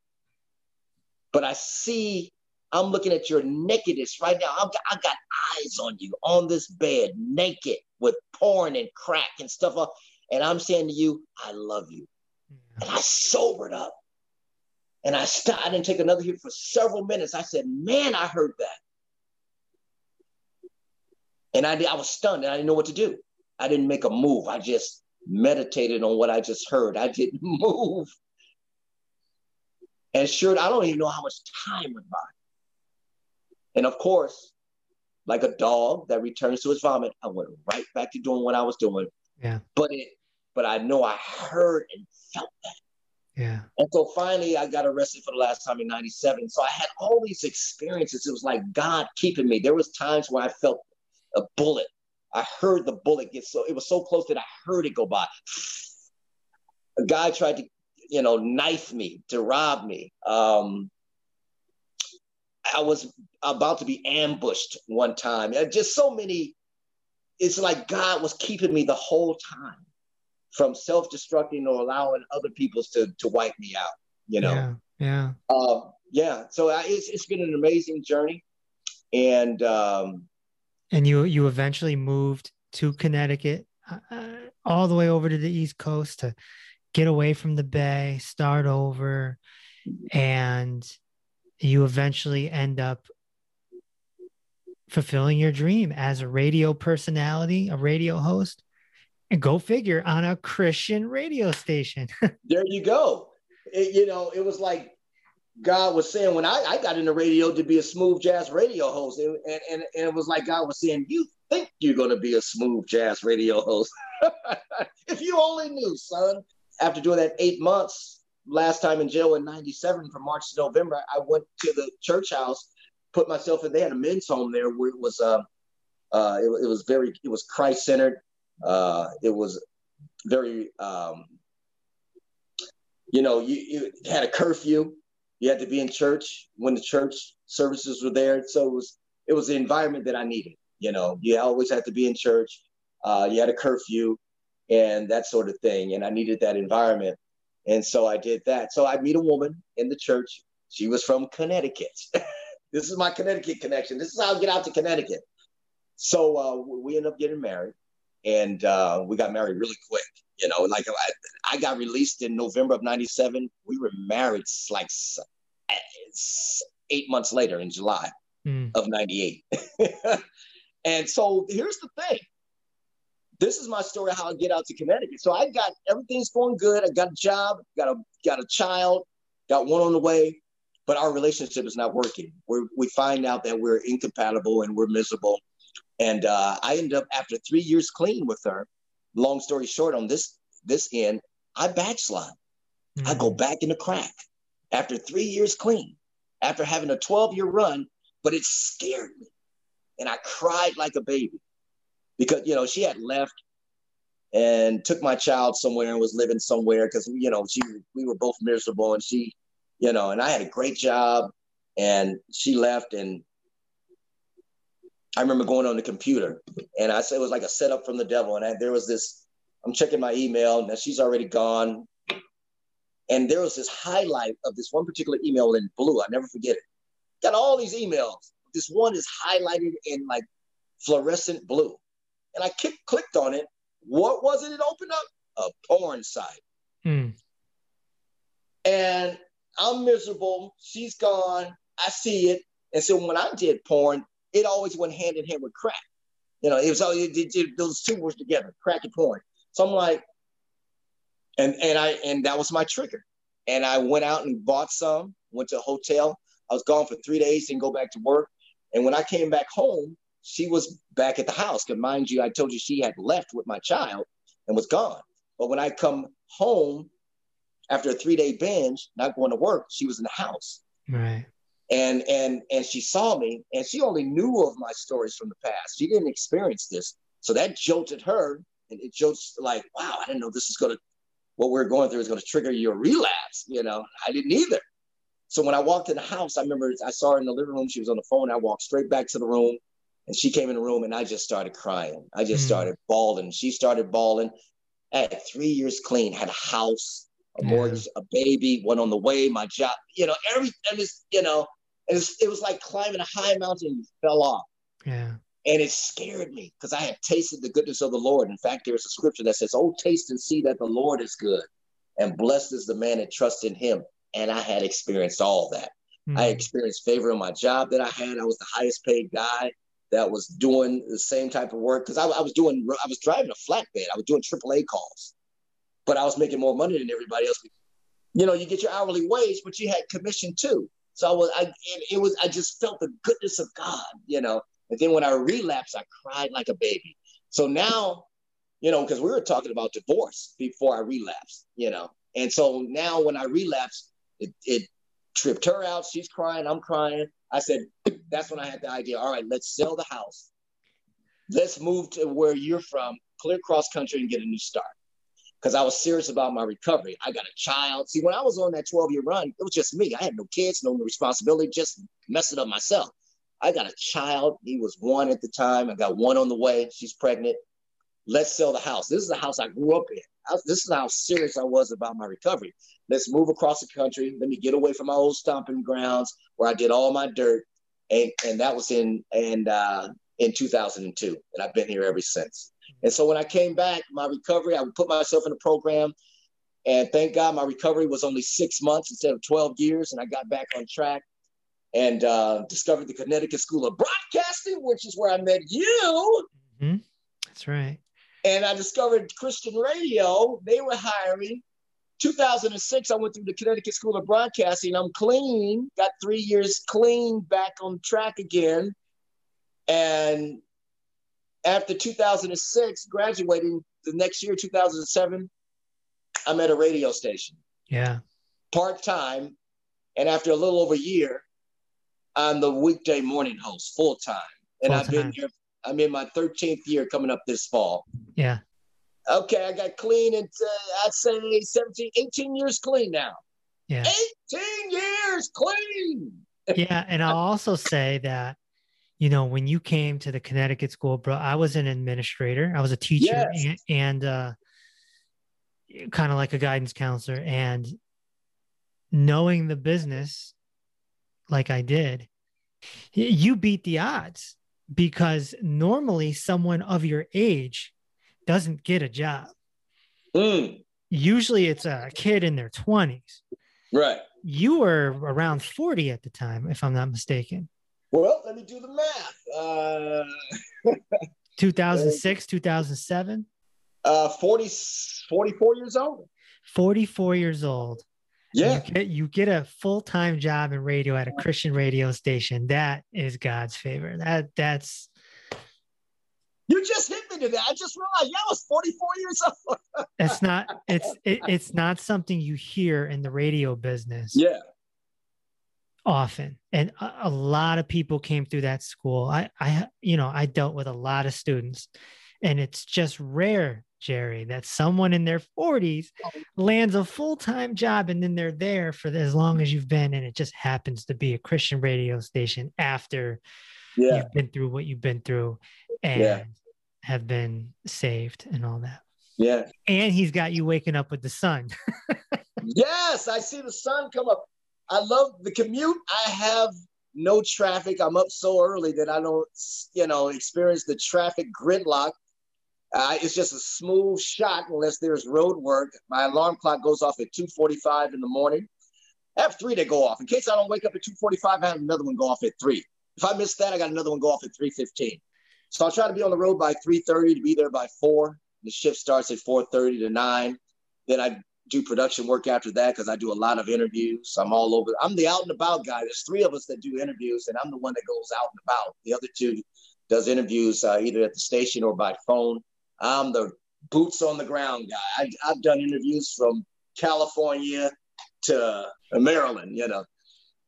[1.32, 2.32] But I see,
[2.72, 4.52] I'm looking at your nakedness right now.
[4.52, 5.16] I've got, I got
[5.58, 9.78] eyes on you on this bed, naked with porn and crack and stuff.
[9.78, 9.94] up.
[10.32, 12.08] And I'm saying to you, I love you.
[12.82, 13.96] And I sobered up.
[15.06, 15.66] And I stopped.
[15.66, 17.34] I didn't take another hit for several minutes.
[17.34, 18.78] I said, Man, I heard that.
[21.54, 23.18] And I, I was stunned and I didn't know what to do.
[23.58, 24.48] I didn't make a move.
[24.48, 26.98] I just meditated on what I just heard.
[26.98, 28.08] I didn't move.
[30.14, 31.36] And sure, I don't even know how much
[31.68, 32.18] time went by.
[33.76, 34.52] And of course,
[35.28, 38.56] like a dog that returns to his vomit, I went right back to doing what
[38.56, 39.08] I was doing.
[39.42, 39.60] Yeah.
[39.76, 40.10] But it,
[40.56, 42.74] but I know I heard and felt that.
[43.42, 43.60] Yeah.
[43.78, 46.50] And so finally, I got arrested for the last time in '97.
[46.50, 48.26] So I had all these experiences.
[48.28, 49.60] It was like God keeping me.
[49.60, 50.82] There was times where I felt
[51.36, 51.88] a bullet.
[52.34, 53.64] I heard the bullet get so.
[53.68, 55.26] It was so close that I heard it go by.
[57.00, 57.64] A guy tried to,
[58.10, 60.14] you know, knife me to rob me.
[60.28, 60.92] Um,
[62.76, 63.12] I was
[63.42, 65.54] about to be ambushed one time.
[65.72, 66.56] Just so many.
[67.40, 69.86] It's like God was keeping me the whole time
[70.52, 73.88] from self-destructing or allowing other people to to wipe me out.
[74.28, 74.54] You know.
[74.54, 74.74] Yeah.
[75.00, 75.32] Yeah.
[75.50, 76.44] Um, yeah.
[76.52, 78.44] So I, it's it's been an amazing journey,
[79.14, 80.28] and um,
[80.92, 84.22] And you you eventually moved to Connecticut, uh,
[84.66, 86.36] all the way over to the East Coast to
[86.94, 89.38] get away from the Bay, start over,
[90.12, 90.86] and
[91.60, 93.06] you eventually end up
[94.90, 98.64] fulfilling your dream as a radio personality, a radio host,
[99.30, 102.08] and go figure on a Christian radio station.
[102.46, 103.30] there you go.
[103.72, 104.98] It, you know, it was like
[105.62, 108.50] God was saying when I, I got in the radio to be a smooth jazz
[108.50, 111.96] radio host, and, and, and, and it was like God was saying, You think you're
[111.96, 113.92] going to be a smooth jazz radio host.
[115.08, 116.42] if you only knew, son.
[116.82, 121.02] After doing that eight months, last time in jail in 97 from March to November,
[121.14, 122.70] I went to the church house,
[123.12, 125.42] put myself in, they had a men's home there where it was, uh,
[126.14, 128.22] uh, it, it was very, it was Christ centered.
[128.64, 129.62] Uh, it was
[130.26, 131.26] very, um,
[133.12, 134.94] you know, you, you had a curfew.
[135.40, 138.44] You had to be in church when the church services were there.
[138.46, 138.98] So it was
[139.28, 140.54] it was the environment that I needed.
[140.80, 142.62] You know, you always had to be in church.
[143.04, 144.18] Uh, you had a curfew
[144.70, 145.94] and that sort of thing.
[145.94, 147.18] And I needed that environment.
[147.68, 148.74] And so I did that.
[148.74, 150.44] So I meet a woman in the church.
[150.70, 151.98] She was from Connecticut.
[152.74, 153.98] this is my Connecticut connection.
[153.98, 155.22] This is how I get out to Connecticut.
[155.96, 157.74] So uh, we end up getting married
[158.24, 160.04] and uh, we got married really quick.
[160.42, 163.50] You know, like I, I got released in November of '97.
[163.66, 164.88] We were married like
[166.90, 168.10] eight months later in July
[168.48, 169.44] Mm, of '98.
[170.86, 172.20] and so here's the thing:
[173.40, 175.20] this is my story how I get out to Connecticut.
[175.20, 176.84] So I got everything's going good.
[176.84, 179.04] I got a job, got a got a child,
[179.50, 180.40] got one on the way,
[180.86, 182.32] but our relationship is not working.
[182.48, 185.40] we we find out that we're incompatible and we're miserable.
[186.00, 188.68] And uh, I ended up after three years clean with her.
[189.20, 191.22] Long story short, on this this end,
[191.56, 192.32] I backslide.
[192.98, 193.08] Mm-hmm.
[193.08, 193.38] I go mm.
[193.38, 194.14] back in the crack
[194.72, 195.96] after three years clean,
[196.42, 197.88] after having a 12 year run,
[198.24, 199.28] but it scared me.
[200.00, 201.40] And I cried like a baby
[202.18, 203.34] because, you know, she had left
[204.34, 207.62] and took my child somewhere and was living somewhere because, you know, she,
[207.96, 209.34] we were both miserable and she,
[209.80, 211.32] you know, and I had a great job
[211.78, 213.24] and she left and
[215.18, 216.42] I remember going on the computer
[216.80, 218.36] and I said it was like a setup from the devil.
[218.36, 219.26] And I, there was this,
[219.66, 221.88] I'm checking my email and she's already gone.
[223.10, 226.00] And there was this highlight of this one particular email in blue.
[226.00, 226.64] I never forget it.
[227.24, 228.32] Got all these emails.
[228.54, 230.24] This one is highlighted in like
[230.80, 231.76] fluorescent blue.
[232.36, 233.46] And I kick, clicked on it.
[233.82, 234.52] What was it?
[234.52, 235.04] It opened up
[235.38, 236.26] a porn site.
[236.84, 237.10] Hmm.
[238.64, 239.18] And
[239.58, 240.56] I'm miserable.
[240.60, 241.48] She's gone.
[241.80, 242.44] I see it.
[242.74, 245.76] And so when I did porn, it always went hand in hand with crack.
[246.42, 249.22] You know, it was all it, it, it, those two words together, crack and porn.
[249.52, 250.04] So I'm like,
[251.38, 253.04] and and I and that was my trigger.
[253.48, 256.18] And I went out and bought some, went to a hotel.
[256.50, 258.30] I was gone for three days, didn't go back to work.
[258.74, 261.66] And when I came back home, she was back at the house.
[261.66, 264.06] Because mind you, I told you she had left with my child
[264.48, 265.02] and was gone.
[265.38, 266.90] But when I come home
[267.70, 270.62] after a three day binge, not going to work, she was in the house.
[270.88, 271.26] Right
[271.72, 275.36] and and and she saw me and she only knew of my stories from the
[275.44, 275.78] past.
[275.78, 276.96] She didn't experience this.
[277.22, 280.72] So that jolted her and it jolts like wow i didn't know this is going
[280.72, 280.80] to
[281.36, 283.84] what we're going through is going to trigger your relapse you know?
[284.08, 284.60] I didn't either.
[285.28, 287.54] So when i walked in the house i remember i saw her in the living
[287.54, 287.70] room.
[287.70, 288.32] She was on the phone.
[288.32, 289.58] I walked straight back to the room
[290.08, 292.06] and she came in the room and i just started crying.
[292.16, 292.48] I just mm.
[292.48, 293.32] started bawling.
[293.32, 294.32] She started bawling.
[294.94, 298.98] I had three years clean had a house a mortgage, a baby, one on the
[298.98, 301.48] way, my job, you know, everything this, you know,
[301.90, 304.44] it was, it was like climbing a high mountain and you fell off.
[304.86, 305.12] Yeah.
[305.46, 308.30] And it scared me because I had tasted the goodness of the Lord.
[308.30, 311.16] In fact, there's a scripture that says, Oh, taste and see that the Lord is
[311.16, 311.44] good,
[311.98, 313.84] and blessed is the man that trusts in him.
[314.16, 315.70] And I had experienced all that.
[316.08, 316.18] Mm-hmm.
[316.18, 318.18] I experienced favor in my job that I had.
[318.18, 319.52] I was the highest paid guy
[319.92, 323.00] that was doing the same type of work because I, I was doing, I was
[323.00, 323.86] driving a flatbed.
[323.94, 325.16] I was doing AAA calls,
[325.86, 327.42] but I was making more money than everybody else.
[328.14, 330.70] You know, you get your hourly wage, but you had commission too.
[330.94, 331.52] So I was, I,
[331.92, 334.42] it, was, I just felt the goodness of God, you know.
[334.70, 336.98] And then when I relapsed, I cried like a baby.
[337.30, 338.06] So now,
[338.62, 341.90] you know, because we were talking about divorce before I relapsed, you know.
[342.16, 344.64] And so now when I relapsed, it, it
[345.16, 345.86] tripped her out.
[345.86, 346.46] She's crying.
[346.46, 347.08] I'm crying.
[347.32, 347.62] I said,
[348.12, 348.98] that's when I had the idea.
[349.00, 350.32] All right, let's sell the house.
[351.32, 354.66] Let's move to where you're from, clear cross country, and get a new start
[355.42, 356.98] because I was serious about my recovery.
[357.06, 357.90] I got a child.
[357.90, 359.96] See, when I was on that 12 year run, it was just me.
[359.96, 362.90] I had no kids, no responsibility, just messing up myself.
[363.42, 364.38] I got a child.
[364.44, 365.70] He was one at the time.
[365.70, 366.70] I got one on the way.
[366.74, 367.38] She's pregnant.
[368.06, 368.88] Let's sell the house.
[368.88, 370.02] This is the house I grew up in.
[370.46, 372.54] this is how serious I was about my recovery.
[372.90, 374.18] Let's move across the country.
[374.20, 377.44] Let me get away from my old stomping grounds where I did all my dirt.
[377.92, 381.08] And, and that was in, and, uh, in 2002.
[381.08, 382.52] And I've been here ever since.
[382.84, 385.94] And so when I came back, my recovery, I would put myself in a program.
[386.66, 389.92] And thank God my recovery was only six months instead of 12 years.
[389.92, 391.04] And I got back on track
[391.74, 396.28] and uh, discovered the Connecticut School of Broadcasting, which is where I met you.
[396.62, 396.78] Mm-hmm.
[397.26, 397.78] That's right.
[398.26, 400.42] And I discovered Christian radio.
[400.46, 401.42] They were hiring.
[402.00, 404.76] 2006, I went through the Connecticut School of Broadcasting.
[404.76, 408.74] I'm clean, got three years clean, back on track again.
[409.68, 410.42] And
[411.46, 415.30] after 2006, graduating the next year, 2007,
[416.28, 417.38] I'm at a radio station.
[417.68, 418.00] Yeah.
[418.54, 419.36] Part time.
[419.98, 421.24] And after a little over a year,
[422.16, 424.22] I'm the weekday morning host full time.
[424.62, 424.80] And full-time.
[424.80, 425.30] I've been here,
[425.64, 427.86] I'm in my 13th year coming up this fall.
[428.16, 428.40] Yeah.
[429.10, 433.14] Okay, I got clean and uh, I'd say 17, 18 years clean now.
[433.68, 433.86] Yeah.
[434.32, 436.12] 18 years clean.
[436.56, 436.86] yeah.
[436.88, 438.38] And I'll also say that
[439.00, 442.54] you know, when you came to the Connecticut school, bro, I was an administrator.
[442.56, 443.46] I was a teacher yes.
[443.46, 444.32] and, and uh,
[445.90, 447.18] kind of like a guidance counselor.
[447.26, 447.66] And
[448.92, 450.34] knowing the business
[451.30, 452.10] like I did,
[452.92, 454.36] you beat the odds
[454.72, 457.74] because normally someone of your age
[458.28, 459.28] doesn't get a job.
[460.14, 460.62] Mm.
[460.90, 463.22] Usually it's a kid in their 20s.
[463.72, 464.00] Right.
[464.24, 467.48] You were around 40 at the time, if I'm not mistaken.
[467.92, 469.16] Well, let me do the math.
[469.36, 470.72] Uh,
[471.38, 473.26] 2006, 2007.
[473.84, 474.50] Uh, 40,
[475.10, 476.08] 44 years old.
[476.54, 477.82] 44 years old.
[478.34, 478.62] Yeah.
[478.66, 482.48] You get, you get a full time job in radio at a Christian radio station.
[482.48, 483.98] That is God's favor.
[483.98, 484.90] That that's
[486.48, 487.44] You just hit me to that.
[487.50, 489.88] I just realized yeah, I was 44 years old.
[490.00, 494.38] it's not it's it, it's not something you hear in the radio business yeah.
[495.86, 500.12] Often and a, a lot of people came through that school i i you know
[500.14, 501.68] i dealt with a lot of students
[502.22, 505.88] and it's just rare Gerry that someone in their 40s
[506.36, 510.06] lands a full-time job and then they're there for as long as you've been and
[510.06, 513.20] it just happens to be a christian radio station after
[513.78, 513.96] Yeah.
[513.98, 515.40] you've been through what you've been through
[515.82, 516.24] and Yeah.
[516.84, 518.82] have been saved and all that
[519.18, 519.48] Yeah.
[519.66, 521.48] and he's got you waking up with the sun
[522.44, 524.26] Yes, I see the sun come up.
[524.70, 525.78] I love the commute.
[525.90, 526.54] I have
[526.94, 527.82] no traffic.
[527.82, 529.28] I'm up so early that I don't,
[529.74, 531.92] you know, experience the traffic gridlock.
[532.74, 535.70] Uh, it's just a smooth shot unless there's road work.
[535.90, 538.48] My alarm clock goes off at 2:45 in the morning.
[539.18, 540.00] I have three that go off.
[540.00, 542.34] In case I don't wake up at 2:45, I have another one go off at
[542.40, 542.64] three.
[542.96, 545.02] If I miss that, I got another one go off at 3:15.
[545.50, 548.20] So I'll try to be on the road by 3:30 to be there by four.
[548.44, 550.38] The shift starts at 4:30 to nine.
[550.88, 554.16] Then I do production work after that because I do a lot of interviews.
[554.20, 554.72] I'm all over.
[554.82, 555.82] I'm the out and about guy.
[555.82, 558.40] There's three of us that do interviews, and I'm the one that goes out and
[558.46, 558.76] about.
[558.86, 559.42] The other two
[559.90, 562.40] does interviews uh, either at the station or by phone.
[562.80, 563.32] I'm the
[563.72, 565.04] boots on the ground guy.
[565.04, 566.46] I, I've done interviews from
[566.78, 567.72] California
[568.24, 569.58] to Maryland.
[569.58, 569.84] You know,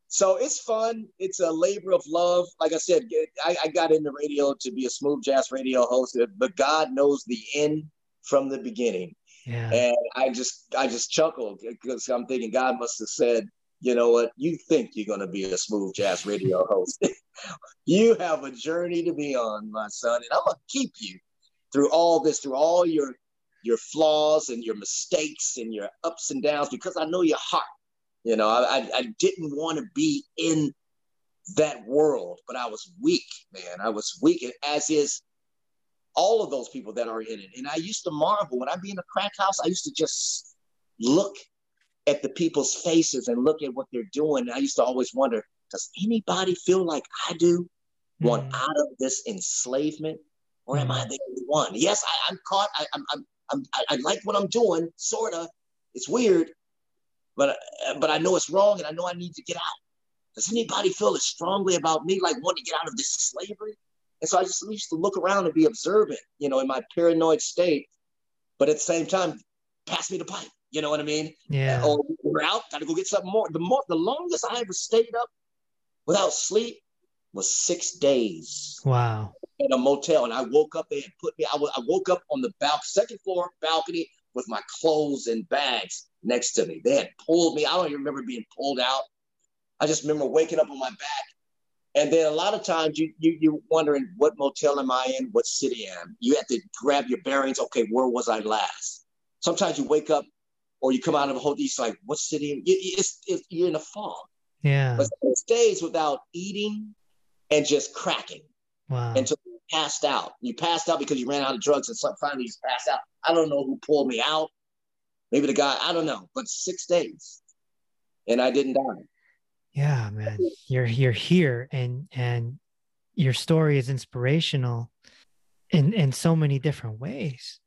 [0.08, 1.08] so it's fun.
[1.20, 2.46] It's a labor of love.
[2.60, 3.04] Like I said,
[3.46, 7.24] I, I got into radio to be a smooth jazz radio host, but God knows
[7.26, 7.86] the end
[8.24, 9.16] from the beginning.
[9.46, 13.48] Yeah And I just I just chuckled because I'm thinking God must have said,
[13.80, 17.04] you know what, you think you're gonna be a smooth jazz radio host.
[17.86, 21.18] you have a journey to be on, my son, and I'm gonna keep you
[21.74, 23.14] through all this, through all your
[23.64, 27.64] your flaws and your mistakes and your ups and downs, because I know your heart.
[28.24, 30.72] You know, I, I, didn't want to be in
[31.56, 33.82] that world, but I was weak, man.
[33.82, 35.22] I was weak, as is
[36.16, 37.50] all of those people that are in it.
[37.56, 39.92] And I used to marvel when I'd be in a crack house, I used to
[39.92, 40.56] just
[41.00, 41.36] look
[42.08, 44.44] at the people's faces and look at what they're doing.
[44.44, 47.70] And I used to always wonder, does anybody feel like I do?
[48.20, 48.54] Want Mm.
[48.56, 50.20] out of this enslavement?
[50.68, 51.72] Or am I the only one?
[51.74, 52.70] Yes, I, I'm caught.
[52.76, 55.48] I, I'm, I'm, I'm, I, I like what I'm doing, sort of.
[55.96, 56.52] It's weird,
[57.36, 57.58] but
[58.00, 59.80] but I know it's wrong, and I know I need to get out.
[60.36, 63.76] Does anybody feel as strongly about me, like wanting to get out of this slavery?
[64.22, 66.82] And so I just used to look around and be observant, you know, in my
[66.96, 67.88] paranoid state.
[68.60, 69.40] But at the same time,
[69.88, 70.48] pass me the pipe.
[70.70, 71.34] You know what I mean?
[71.50, 73.48] yeah Or we're out, gotta go get something more.
[73.52, 75.28] The more the longest I ever stayed up
[76.06, 76.78] without sleep
[77.34, 80.26] was six days wow in a motel.
[80.26, 82.52] And I woke up, they had put me, I wa- I woke up on the
[82.60, 86.82] bal- second floor balcony with my clothes and bags next to me.
[86.84, 87.66] They had pulled me.
[87.66, 89.04] I don't even remember being pulled out.
[89.80, 91.26] I just remember waking up on my back.
[91.96, 95.30] And then a lot of times you, you you're wondering what motel am I in,
[95.34, 96.16] what city am.
[96.20, 97.60] You have to grab your bearings.
[97.60, 99.06] Okay, where was I last?
[99.42, 100.26] Sometimes you wake up
[100.80, 101.58] or you come out of a hotel.
[101.60, 102.64] It's like, what city?
[102.66, 104.16] It's, it's, you're in a fog.
[104.62, 106.96] yeah But six days without eating
[107.50, 108.42] and just cracking
[108.90, 110.34] wow until you passed out.
[110.40, 113.00] You passed out because you ran out of drugs and some, finally you passed out.
[113.26, 114.50] I don't know who pulled me out.
[115.32, 117.42] Maybe the guy, I don't know, but six days
[118.28, 119.04] and I didn't die.
[119.74, 122.60] Yeah man you're you're here and and
[123.16, 124.92] your story is inspirational
[125.70, 127.60] in in so many different ways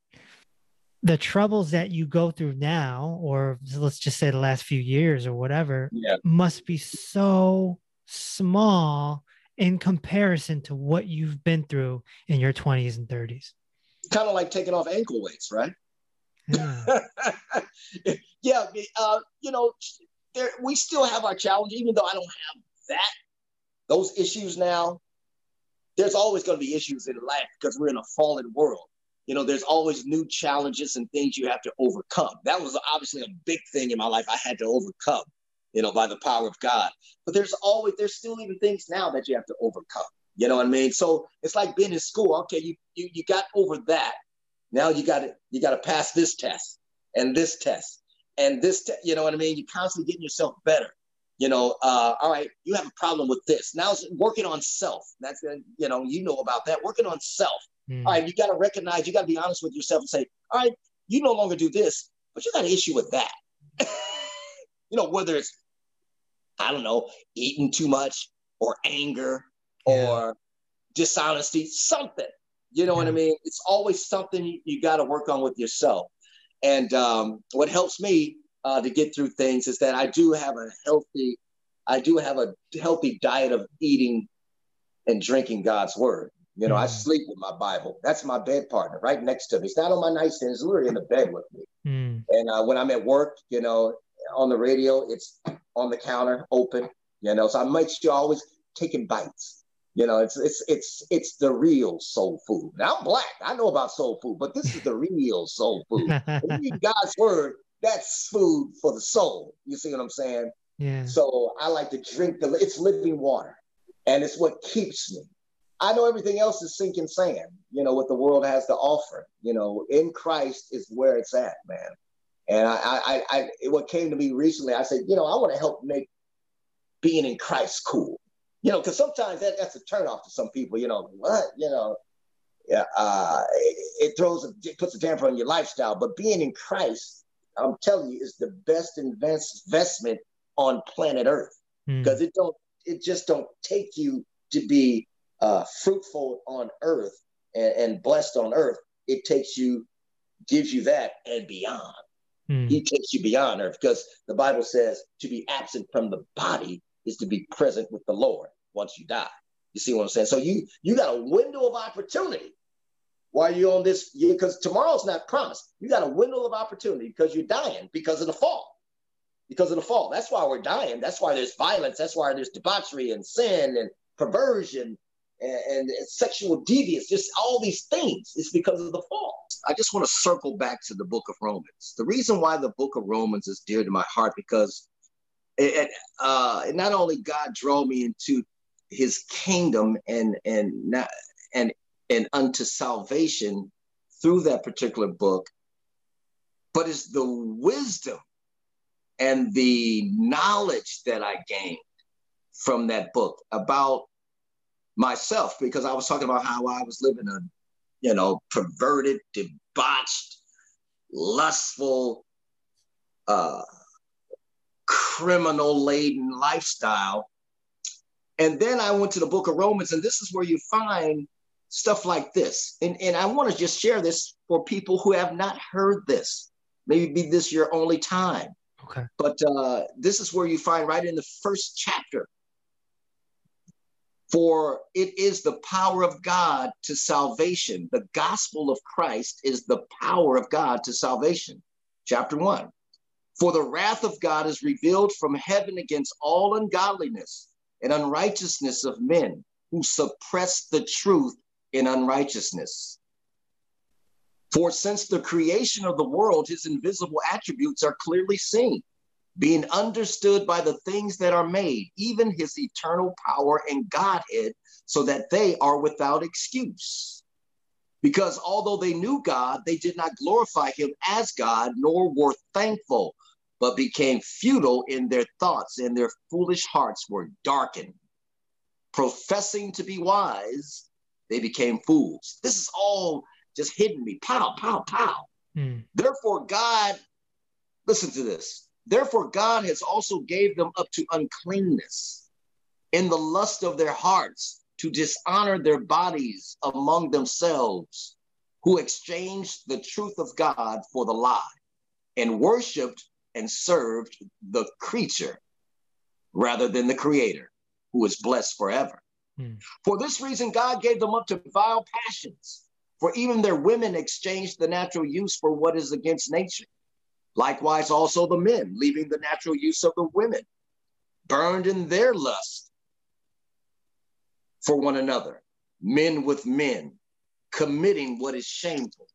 [1.03, 5.27] the troubles that you go through now or let's just say the last few years
[5.27, 6.17] or whatever Yeah.
[6.25, 9.23] must be so small
[9.57, 13.53] in comparison to what you've been through in your 20s and 30s
[14.11, 15.73] Kind of like taking off ankle weights, right?
[16.49, 16.85] yeah
[18.43, 18.67] yeah,
[18.99, 19.73] uh, you know,
[20.35, 23.11] there, we still have our challenge, even though I don't have that,
[23.89, 25.01] those issues now.
[25.97, 28.87] There's always going to be issues in life because we're in a fallen world.
[29.27, 32.35] You know, there's always new challenges and things you have to overcome.
[32.45, 35.23] That was obviously a big thing in my life I had to overcome,
[35.73, 36.91] you know, by the power of God.
[37.25, 40.03] But there's always, there's still even things now that you have to overcome.
[40.37, 40.93] You know what I mean?
[40.93, 42.35] So it's like being in school.
[42.41, 44.15] Okay, you you, you got over that.
[44.73, 46.81] Now you got to you got to pass this test
[47.15, 48.03] and this test
[48.39, 48.89] and this.
[49.03, 49.57] You know what I mean?
[49.57, 50.89] You're constantly getting yourself better.
[51.39, 53.75] You know, uh, all right, you have a problem with this.
[53.75, 55.05] Now it's working on self.
[55.21, 56.83] That's uh, you know, you know about that.
[56.85, 57.61] Working on self.
[57.91, 58.07] Mm.
[58.07, 59.07] All right, you got to recognize.
[59.07, 60.73] You got to be honest with yourself and say, all right,
[61.09, 63.33] you no longer do this, but you got an issue with that.
[63.81, 65.57] you know, whether it's
[66.59, 68.31] I don't know, eating too much
[68.61, 69.45] or anger
[69.87, 70.09] Yeah.
[70.09, 70.37] or
[70.95, 72.27] dishonesty, something.
[72.73, 72.99] You know yeah.
[72.99, 73.37] what I mean?
[73.45, 76.11] It's always something you, you got to work on with yourself.
[76.65, 80.57] And um, what helps me uh, to get through things is that I do have
[80.57, 81.39] a healthy,
[81.87, 84.27] I do have a healthy diet of eating
[85.07, 86.31] and drinking God's word.
[86.57, 86.79] You know, mm.
[86.79, 87.99] I sleep with my Bible.
[88.03, 89.67] That's my bed partner right next to me.
[89.67, 90.53] It's not on my nightstand.
[90.53, 91.65] It's literally in the bed with me.
[91.87, 92.25] Mm.
[92.31, 93.95] And uh, when I'm at work, you know,
[94.35, 95.41] on the radio, it's
[95.77, 96.89] on the counter, open.
[97.21, 98.43] You know, so I make sure always
[98.75, 99.64] taking bites.
[99.95, 102.73] You know, it's it's it's it's the real soul food.
[102.77, 103.25] Now I'm black.
[103.41, 106.09] I know about soul food, but this is the real soul food.
[106.83, 109.55] God's word, that's food for the soul.
[109.67, 110.51] You see what I'm saying?
[110.79, 111.07] Yeah.
[111.07, 113.57] So I like to drink the it's living water.
[114.07, 115.23] And it's what keeps me.
[115.81, 119.27] I know everything else is sinking sand, you know, what the world has to offer.
[119.43, 121.91] You know, in Christ is where it's at, man.
[122.49, 125.53] And I, I, I, what came to me recently, I said, you know, I want
[125.53, 126.09] to help make
[127.01, 128.21] being in Christ cool.
[128.65, 130.79] You know, because sometimes that, that's a turnoff to some people.
[130.79, 131.45] You know, what?
[131.57, 131.97] You know,
[132.67, 135.95] yeah, uh, it, it throws, a, it puts a damper on your lifestyle.
[135.95, 137.25] But being in Christ,
[137.57, 140.19] I'm telling you, is the best investment
[140.57, 141.55] on planet Earth
[141.87, 142.25] because mm.
[142.25, 142.57] it don't,
[142.87, 145.07] it just don't take you to be
[145.41, 147.13] uh, fruitful on earth
[147.55, 149.87] and, and, blessed on earth, it takes you,
[150.49, 151.95] gives you that and beyond.
[152.51, 152.69] Mm.
[152.69, 156.83] He takes you beyond earth because the Bible says to be absent from the body
[157.05, 159.29] is to be present with the Lord once you die.
[159.73, 160.27] You see what I'm saying?
[160.27, 162.55] So you you got a window of opportunity
[163.33, 165.73] while you're on this because tomorrow's not promised.
[165.81, 168.71] You got a window of opportunity because you're dying because of the fall.
[169.49, 170.09] Because of the fall.
[170.09, 171.01] That's why we're dying.
[171.01, 171.99] That's why there's violence.
[171.99, 174.97] That's why there's debauchery and sin and perversion
[175.41, 178.33] and, and sexual deviance, just all these things.
[178.37, 179.47] It's because of the fall.
[179.67, 181.95] I just want to circle back to the book of Romans.
[181.97, 184.89] The reason why the book of Romans is dear to my heart because
[185.57, 188.45] it, uh, it not only God draw me into
[188.91, 191.09] His kingdom and and not,
[191.55, 191.73] and
[192.11, 193.71] and unto salvation
[194.23, 195.47] through that particular book,
[196.73, 198.19] but it's the wisdom
[199.19, 201.79] and the knowledge that I gained
[202.53, 204.05] from that book about
[204.97, 207.39] myself because I was talking about how I was living a,
[208.01, 210.39] you know, perverted, debauched,
[211.13, 212.25] lustful,
[213.29, 213.63] uh,
[214.87, 217.29] criminal laden lifestyle.
[218.39, 221.29] And then I went to the book of Romans, and this is where you find
[221.69, 222.77] stuff like this.
[222.83, 226.51] And, and I want to just share this for people who have not heard this.
[226.87, 228.49] Maybe be this your only time.
[228.85, 229.05] Okay.
[229.19, 232.29] But uh, this is where you find right in the first chapter
[234.35, 237.89] for it is the power of God to salvation.
[237.93, 241.63] The gospel of Christ is the power of God to salvation.
[242.05, 242.71] Chapter one.
[243.39, 247.47] For the wrath of God is revealed from heaven against all ungodliness
[247.85, 251.37] and unrighteousness of men who suppress the truth
[251.73, 252.99] in unrighteousness.
[254.53, 258.83] For since the creation of the world, his invisible attributes are clearly seen
[259.39, 264.53] being understood by the things that are made, even his eternal power and Godhead,
[264.87, 267.23] so that they are without excuse.
[268.01, 273.15] Because although they knew God, they did not glorify him as God, nor were thankful,
[273.65, 277.95] but became futile in their thoughts, and their foolish hearts were darkened.
[278.93, 280.85] Professing to be wise,
[281.31, 282.39] they became fools.
[282.43, 283.25] This is all
[283.57, 285.17] just hitting me pow, pow, pow.
[285.57, 285.85] Mm.
[285.95, 287.01] Therefore, God,
[287.87, 292.29] listen to this Therefore, God has also gave them up to uncleanness
[292.93, 298.19] in the lust of their hearts to dishonor their bodies among themselves,
[298.63, 301.57] who exchanged the truth of God for the lie
[302.19, 303.03] and worshiped
[303.35, 304.17] and served
[304.51, 305.39] the creature
[306.33, 307.51] rather than the creator,
[307.93, 309.01] who is blessed forever.
[309.39, 309.55] Hmm.
[309.85, 312.63] For this reason, God gave them up to vile passions,
[313.01, 316.67] for even their women exchanged the natural use for what is against nature.
[317.37, 320.43] Likewise, also the men, leaving the natural use of the women,
[321.27, 322.71] burned in their lust
[324.63, 325.43] for one another,
[325.83, 326.93] men with men,
[327.51, 329.07] committing what is shameful,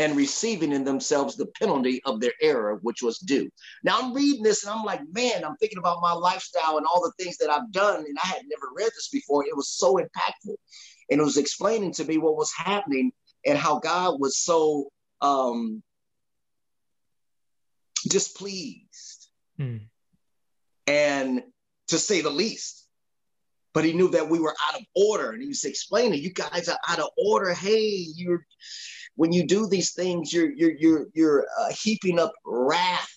[0.00, 3.48] and receiving in themselves the penalty of their error, which was due.
[3.84, 7.00] Now I'm reading this and I'm like, man, I'm thinking about my lifestyle and all
[7.00, 9.44] the things that I've done, and I had never read this before.
[9.44, 10.56] It was so impactful.
[11.10, 13.12] And it was explaining to me what was happening
[13.46, 14.88] and how God was so
[15.20, 15.82] um,
[18.08, 19.28] displeased,
[19.60, 19.80] mm.
[20.86, 21.42] and
[21.88, 22.83] to say the least.
[23.74, 26.68] But he knew that we were out of order, and he was explaining, "You guys
[26.68, 27.52] are out of order.
[27.52, 28.46] Hey, you're
[29.16, 33.10] when you do these things, you're you're you're you're uh, heaping up wrath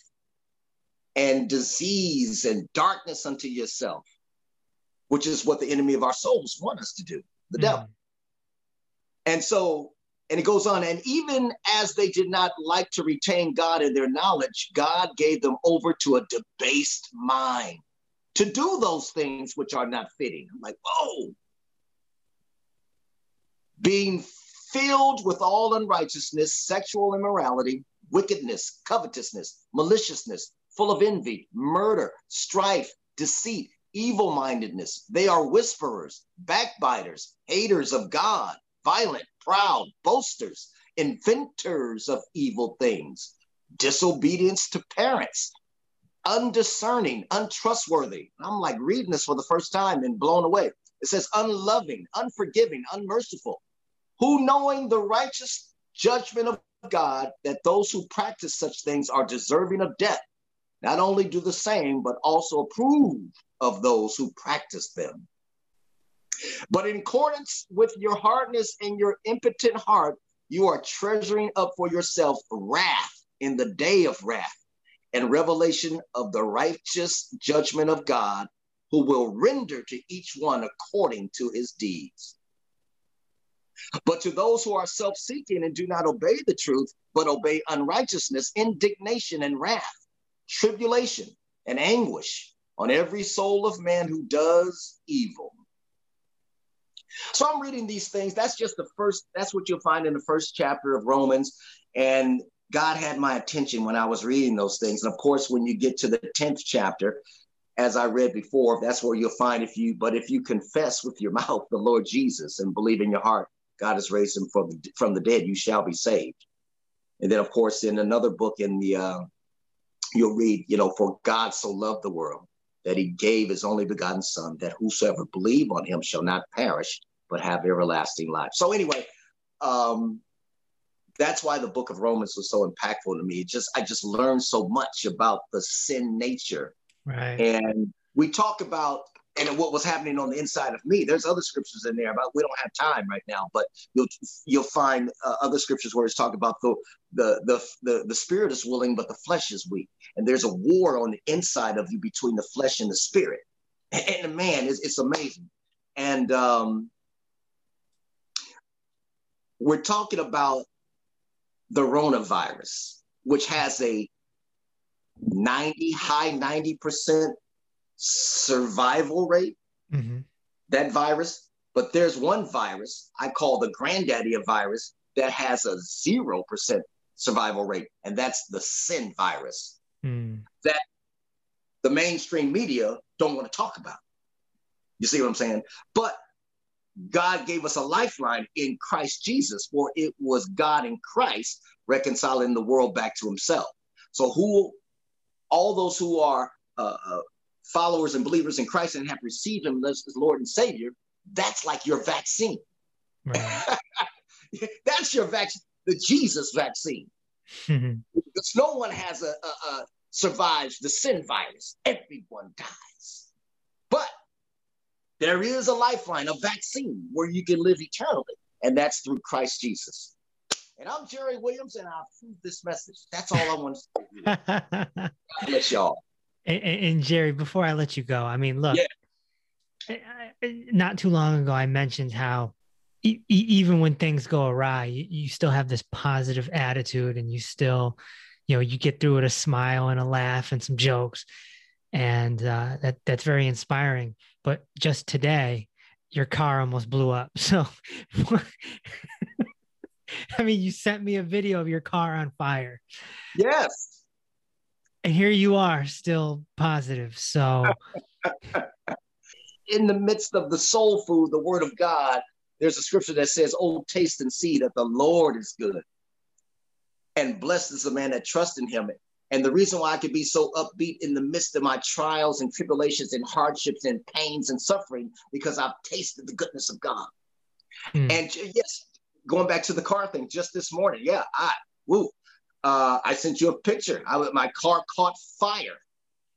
[1.15, 4.05] and disease and darkness unto yourself,
[5.07, 7.61] which is what the enemy of our souls want us to do, the mm.
[7.61, 7.89] devil.
[9.25, 9.91] And so,
[10.29, 13.93] and it goes on, and even as they did not like to retain God in
[13.93, 17.79] their knowledge, God gave them over to a debased mind
[18.37, 20.47] to do those things which are not fitting.
[20.53, 21.33] I'm like, whoa.
[23.81, 24.23] Being
[24.71, 33.71] filled with all unrighteousness, sexual immorality, wickedness, covetousness, maliciousness, full of envy, murder, strife, deceit,
[33.93, 35.05] evil mindedness.
[35.09, 43.33] They are whisperers, backbiters, haters of God, violent, proud, boasters, inventors of evil things,
[43.77, 45.51] disobedience to parents,
[46.27, 48.29] undiscerning, untrustworthy.
[48.41, 50.71] I'm like reading this for the first time and blown away.
[51.01, 53.61] It says unloving, unforgiving, unmerciful,
[54.19, 56.59] who knowing the righteous judgment of
[56.89, 60.19] God that those who practice such things are deserving of death,
[60.81, 63.21] not only do the same, but also approve
[63.61, 65.27] of those who practice them.
[66.69, 70.15] But in accordance with your hardness and your impotent heart,
[70.49, 74.53] you are treasuring up for yourself wrath in the day of wrath
[75.17, 78.47] and revelation of the righteous judgment of God,
[78.91, 82.35] who will render to each one according to his deeds.
[84.05, 87.61] But to those who are self seeking and do not obey the truth, but obey
[87.67, 90.07] unrighteousness, indignation and wrath,
[90.47, 91.27] tribulation
[91.65, 95.51] and anguish on every soul of man who does evil.
[97.33, 98.35] So I'm reading these things.
[98.35, 101.57] That's just the first, that's what you'll find in the first chapter of Romans.
[101.95, 102.41] And
[102.71, 105.03] God had my attention when I was reading those things.
[105.03, 107.21] And of course, when you get to the 10th chapter,
[107.77, 111.21] as I read before, that's where you'll find if you, but if you confess with
[111.21, 113.47] your mouth the Lord Jesus and believe in your heart
[113.79, 116.45] God has raised him from the, from the dead, you shall be saved.
[117.21, 119.19] And then, of course, in another book in the, uh,
[120.13, 122.47] you'll read, you know, for God so loved the world
[122.85, 127.01] that he gave his only begotten son, that whosoever believe on him shall not perish,
[127.29, 128.51] but have everlasting life.
[128.53, 129.05] So anyway,
[129.61, 130.21] um,
[131.19, 133.41] that's why the book of Romans was so impactful to me.
[133.41, 136.73] It just I just learned so much about the sin nature.
[137.05, 137.39] Right.
[137.39, 139.01] And we talk about
[139.39, 141.03] and what was happening on the inside of me.
[141.03, 143.47] There's other scriptures in there, about we don't have time right now.
[143.53, 144.07] But you'll
[144.45, 146.75] you'll find uh, other scriptures where it's talk about the,
[147.13, 150.53] the the the the spirit is willing, but the flesh is weak, and there's a
[150.53, 153.39] war on the inside of you between the flesh and the spirit.
[153.91, 155.49] And, and man, it's, it's amazing.
[155.95, 156.89] And um,
[159.59, 160.65] we're talking about
[161.71, 164.09] the coronavirus, which has a
[165.21, 167.35] 90 high 90 percent
[167.95, 169.57] survival rate,
[169.91, 170.19] mm-hmm.
[170.69, 171.43] that virus.
[171.73, 176.81] But there's one virus I call the granddaddy of virus that has a 0%
[177.15, 180.41] survival rate, and that's the sin virus mm.
[180.63, 180.79] that
[181.83, 183.97] the mainstream media don't want to talk about.
[184.99, 185.63] You see what I'm saying?
[185.93, 186.15] But
[187.09, 192.53] God gave us a lifeline in Christ Jesus, for it was God in Christ reconciling
[192.53, 193.67] the world back to himself.
[194.11, 194.71] So who
[195.49, 197.19] all those who are uh, uh
[197.63, 200.89] followers and believers in Christ and have received him as Lord and Savior,
[201.33, 202.57] that's like your vaccine.
[203.25, 203.77] Right.
[204.85, 207.09] that's your vaccine, the Jesus vaccine.
[207.67, 211.77] because no one has a, a, a survives the sin virus.
[211.85, 213.26] Everyone dies.
[215.19, 218.23] There is a lifeline, a vaccine where you can live eternally,
[218.63, 220.15] and that's through Christ Jesus.
[220.79, 222.97] And I'm Gerry Williams, and I approve this message.
[223.11, 224.37] That's all I want to say.
[224.95, 225.11] God
[225.47, 225.97] bless y'all.
[226.45, 228.77] And, and, Gerry, before I let you go, I mean, look,
[229.89, 230.49] yeah.
[230.71, 232.53] not too long ago, I mentioned how
[233.03, 237.39] e- even when things go awry, you, you still have this positive attitude and you
[237.39, 237.97] still,
[238.47, 241.25] you know, you get through with a smile and a laugh and some jokes.
[241.93, 244.15] And uh, that that's very inspiring.
[244.43, 245.67] But just today,
[246.11, 247.31] your car almost blew up.
[247.37, 247.67] So,
[250.39, 252.79] I mean, you sent me a video of your car on fire.
[253.37, 253.97] Yes
[255.07, 257.65] and here you are still positive so
[259.69, 262.19] in the midst of the soul food the word of god
[262.59, 265.81] there's a scripture that says oh taste and see that the lord is good
[267.15, 268.89] and blessed is the man that trusts in him
[269.31, 272.41] and the reason why i could be so upbeat in the midst of my trials
[272.41, 277.07] and tribulations and hardships and pains and suffering because i've tasted the goodness of god
[277.93, 278.11] mm.
[278.11, 278.85] and yes
[279.27, 281.51] going back to the car thing just this morning yeah i
[281.85, 282.09] woo
[282.63, 284.03] uh, I sent you a picture.
[284.05, 285.77] I, my car caught fire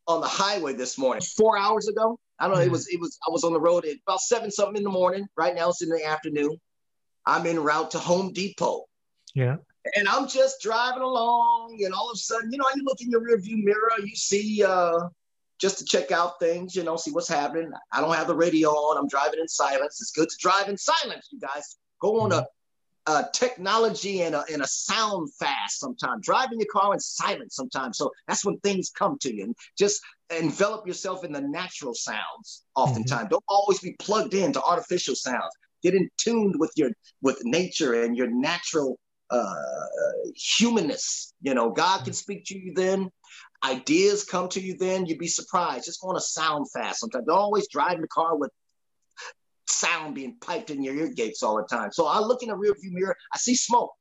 [0.06, 2.18] on the highway this morning, four hours ago.
[2.38, 2.60] I don't know.
[2.60, 2.72] It mm-hmm.
[2.72, 5.26] was it was I was on the road at about seven something in the morning.
[5.36, 6.56] Right now it's in the afternoon.
[7.26, 8.84] I'm en route to Home Depot.
[9.34, 9.56] Yeah.
[9.96, 13.10] And I'm just driving along, and all of a sudden, you know, you look in
[13.10, 15.08] your rearview mirror, you see uh,
[15.58, 17.70] just to check out things, you know, see what's happening.
[17.92, 18.98] I don't have the radio on.
[18.98, 20.00] I'm driving in silence.
[20.00, 21.76] It's good to drive in silence, you guys.
[22.00, 22.46] Go on a
[23.06, 26.24] uh, technology and a, and a sound fast sometimes.
[26.24, 27.98] Driving your car in silence sometimes.
[27.98, 29.44] So that's when things come to you.
[29.44, 30.00] And just
[30.30, 32.64] envelop yourself in the natural sounds.
[32.76, 33.30] Oftentimes, mm-hmm.
[33.30, 35.52] don't always be plugged into artificial sounds.
[35.82, 36.90] Get in tuned with your
[37.22, 38.98] with nature and your natural
[39.30, 39.54] uh,
[40.34, 41.34] humanness.
[41.42, 43.10] You know, God can speak to you then.
[43.64, 45.06] Ideas come to you then.
[45.06, 45.86] You'd be surprised.
[45.88, 47.26] It's going to sound fast sometimes.
[47.26, 48.50] Don't always drive in the car with
[49.66, 51.92] sound being piped in your ear gates all the time.
[51.92, 53.92] So I look in the rearview mirror, I see smoke.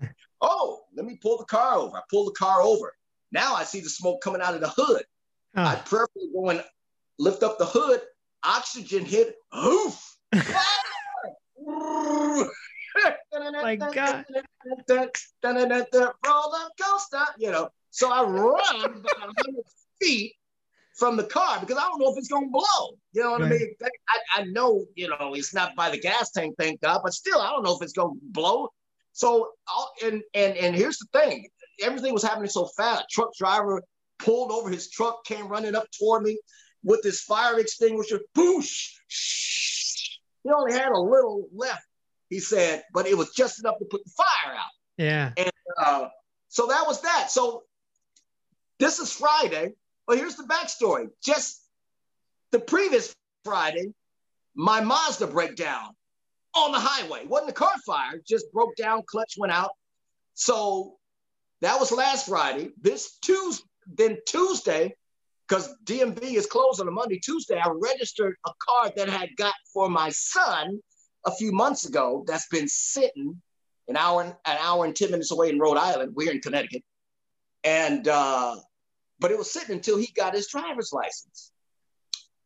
[0.40, 1.96] oh, let me pull the car over.
[1.96, 2.92] I pull the car over.
[3.32, 5.04] Now I see the smoke coming out of the hood.
[5.54, 6.64] I prayerfully go and
[7.18, 8.00] lift up the hood.
[8.44, 9.36] Oxygen hit.
[9.56, 10.16] Oof.
[13.32, 14.24] My God.
[16.26, 17.68] Roller coaster, you know.
[17.90, 19.64] So I run about 100
[20.00, 20.34] feet
[20.96, 22.96] from the car because I don't know if it's going to blow.
[23.12, 23.52] You know what right.
[23.52, 23.74] I mean?
[23.82, 27.40] I, I know, you know, it's not by the gas tank, thank God, but still,
[27.40, 28.68] I don't know if it's going to blow.
[29.12, 29.50] So,
[30.02, 31.46] and and and here's the thing:
[31.82, 33.04] everything was happening so fast.
[33.10, 33.82] Truck driver
[34.18, 36.38] pulled over his truck, came running up toward me
[36.82, 38.20] with his fire extinguisher.
[38.34, 38.88] Boosh!
[40.44, 41.84] He only had a little left,
[42.32, 44.70] he said, but it was just enough to put the fire out.
[44.96, 45.32] Yeah.
[45.36, 45.52] And
[45.84, 46.08] uh,
[46.48, 47.30] so that was that.
[47.30, 47.64] So
[48.78, 49.74] this is Friday.
[50.08, 51.10] Well, here's the backstory.
[51.22, 51.60] Just
[52.50, 53.14] the previous
[53.44, 53.92] Friday,
[54.54, 55.90] my Mazda break down
[56.56, 57.26] on the highway.
[57.26, 59.72] Wasn't a car fire, just broke down, clutch went out.
[60.32, 60.96] So
[61.60, 62.70] that was last Friday.
[62.80, 63.64] This Tuesday,
[63.94, 64.96] then Tuesday,
[65.46, 69.36] because DMV is closed on a Monday, Tuesday, I registered a car that I had
[69.36, 70.80] got for my son
[71.24, 73.40] a few months ago that's been sitting
[73.88, 76.12] an hour, an hour and 10 minutes away in Rhode Island.
[76.14, 76.82] We're in Connecticut.
[77.64, 78.56] And uh,
[79.18, 81.52] but it was sitting until he got his driver's license.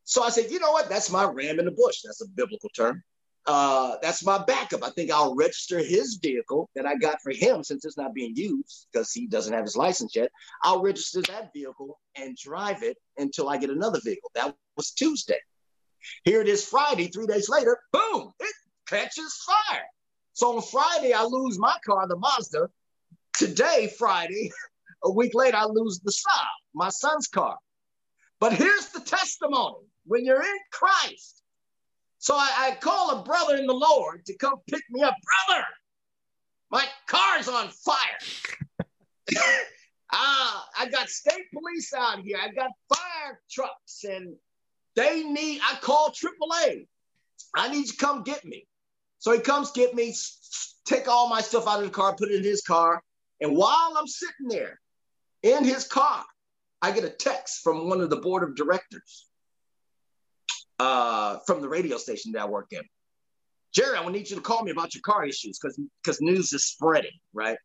[0.05, 0.89] So I said, you know what?
[0.89, 2.03] That's my ram in the bush.
[2.05, 3.03] That's a biblical term.
[3.47, 4.85] Uh, that's my backup.
[4.85, 8.35] I think I'll register his vehicle that I got for him since it's not being
[8.35, 10.31] used because he doesn't have his license yet.
[10.65, 14.31] I'll register that vehicle and drive it until I get another vehicle.
[14.35, 15.39] That was Tuesday.
[16.25, 18.55] Here it is Friday, three days later, boom, it
[18.87, 19.85] catches fire.
[20.33, 22.69] So on Friday, I lose my car, the Mazda.
[23.35, 24.51] Today, Friday,
[25.05, 27.57] a week later, I lose the Saab, my son's car.
[28.41, 31.43] But here's the testimony when you're in Christ.
[32.19, 35.15] So I, I call a brother in the Lord to come pick me up.
[35.49, 35.65] Brother,
[36.71, 38.87] my car's on fire.
[40.13, 42.39] ah, I got state police out here.
[42.43, 44.35] I got fire trucks, and
[44.95, 45.61] they need.
[45.63, 46.87] I call AAA.
[47.55, 48.67] I need you to come get me.
[49.19, 50.15] So he comes get me,
[50.85, 53.03] take all my stuff out of the car, put it in his car,
[53.41, 54.81] and while I'm sitting there,
[55.43, 56.25] in his car,
[56.83, 59.27] I get a text from one of the board of directors
[60.79, 62.83] uh, from the radio station that I work in.
[63.73, 66.65] Gerry, I need you to call me about your car issues because because news is
[66.65, 67.59] spreading, right?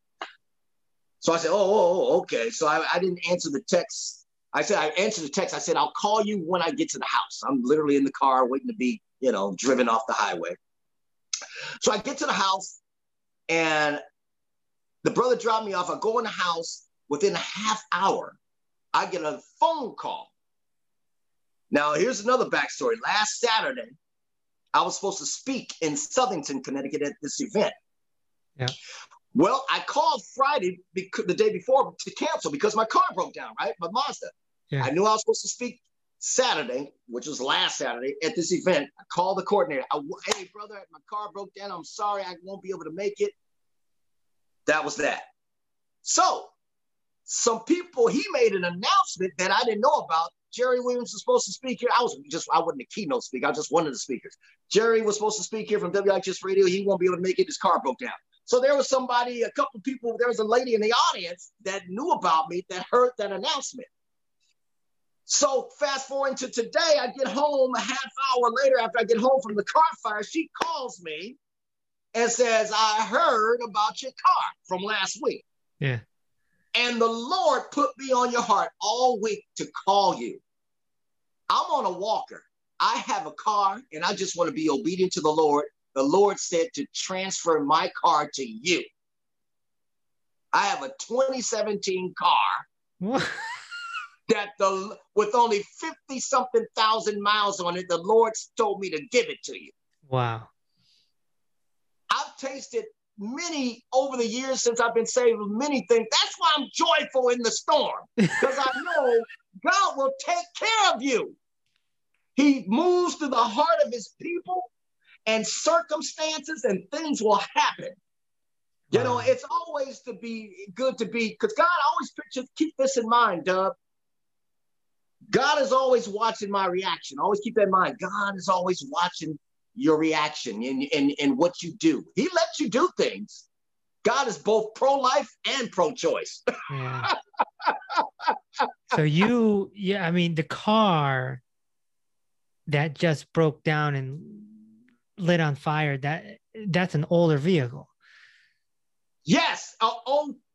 [1.20, 2.50] So I said, oh, oh, oh okay.
[2.50, 4.26] So I, I didn't answer the text.
[4.54, 5.56] I said, I answered the text.
[5.56, 7.42] I said, I'll call you when I get to the house.
[7.48, 10.56] I'm literally in the car waiting to be, you know, driven off the highway.
[11.82, 12.80] So I get to the house
[13.50, 14.00] and
[15.04, 15.90] the brother dropped me off.
[15.90, 18.38] I go in the house within a half hour,
[18.94, 20.32] I get a phone call.
[21.70, 22.96] Now, here's another backstory.
[23.04, 23.90] Last Saturday,
[24.74, 27.74] I was supposed to speak in Southington, Connecticut at this event.
[28.58, 28.68] Yeah.
[29.34, 33.54] Well, I called Friday, because, the day before, to cancel because my car broke down,
[33.60, 33.74] right?
[33.80, 34.28] My Mazda.
[34.70, 34.84] Yeah.
[34.84, 35.80] I knew I was supposed to speak
[36.24, 38.88] Saturday, which was last Saturday, at this event.
[39.00, 39.84] I called the coordinator.
[39.92, 41.72] I, hey, brother, my car broke down.
[41.72, 43.32] I'm sorry, I won't be able to make it.
[44.68, 45.24] That was that.
[46.04, 46.46] So
[47.24, 50.30] some people, he made an announcement that I didn't know about.
[50.54, 51.90] Gerry Williams was supposed to speak here.
[51.98, 53.48] I was just, I wasn't a keynote speaker.
[53.48, 54.38] I was just one of the speakers.
[54.70, 56.68] Gerry was supposed to speak here from WIHS Radio.
[56.68, 57.48] He won't be able to make it.
[57.48, 58.12] His car broke down.
[58.46, 61.84] So there was somebody, a couple people, there was a lady in the audience that
[61.88, 63.88] knew about me that heard that announcement.
[65.26, 69.18] So fast forward to today, I get home a half hour later after I get
[69.18, 70.24] home from the car fire.
[70.24, 71.38] She calls me
[72.14, 75.46] and says, I heard about your car from last week.
[75.80, 76.00] Yeah.
[76.76, 80.40] And the Lord put me on your heart all week to call you.
[81.50, 82.44] I'm on a walker.
[82.80, 85.66] I have a car and I just want to be obedient to the Lord.
[85.96, 88.84] The Lord said to transfer my car to you.
[90.54, 92.38] I have a 2017 car
[94.32, 99.02] that the with only 50 something thousand miles on it, the Lord told me to
[99.12, 99.72] give it to you.
[100.10, 100.50] Wow.
[102.12, 102.86] I've tasted
[103.20, 106.08] many over the years since I've been saved many things.
[106.12, 109.24] That's why I'm joyful in the storm because I know
[109.66, 111.36] God will take care of you.
[112.36, 114.64] He moves to the heart of his people.
[115.26, 117.90] and circumstances and things will happen.
[118.92, 122.50] You know, it's always to be good to be because God always pictures.
[122.58, 123.74] Keep this in mind, Dub.
[125.32, 127.18] God is always watching my reaction.
[127.20, 127.98] Always keep that in mind.
[128.00, 129.40] God is always watching
[129.76, 132.06] your reaction and, and, and what you do.
[132.16, 133.46] He lets you do things.
[134.04, 136.44] God is both pro life and pro choice.
[136.72, 137.16] Yeah.
[138.96, 141.42] so you, yeah, I mean, the car
[142.68, 144.22] that just broke down and
[145.18, 147.90] lit on fire, that that's an older vehicle.
[149.26, 149.90] Yes, a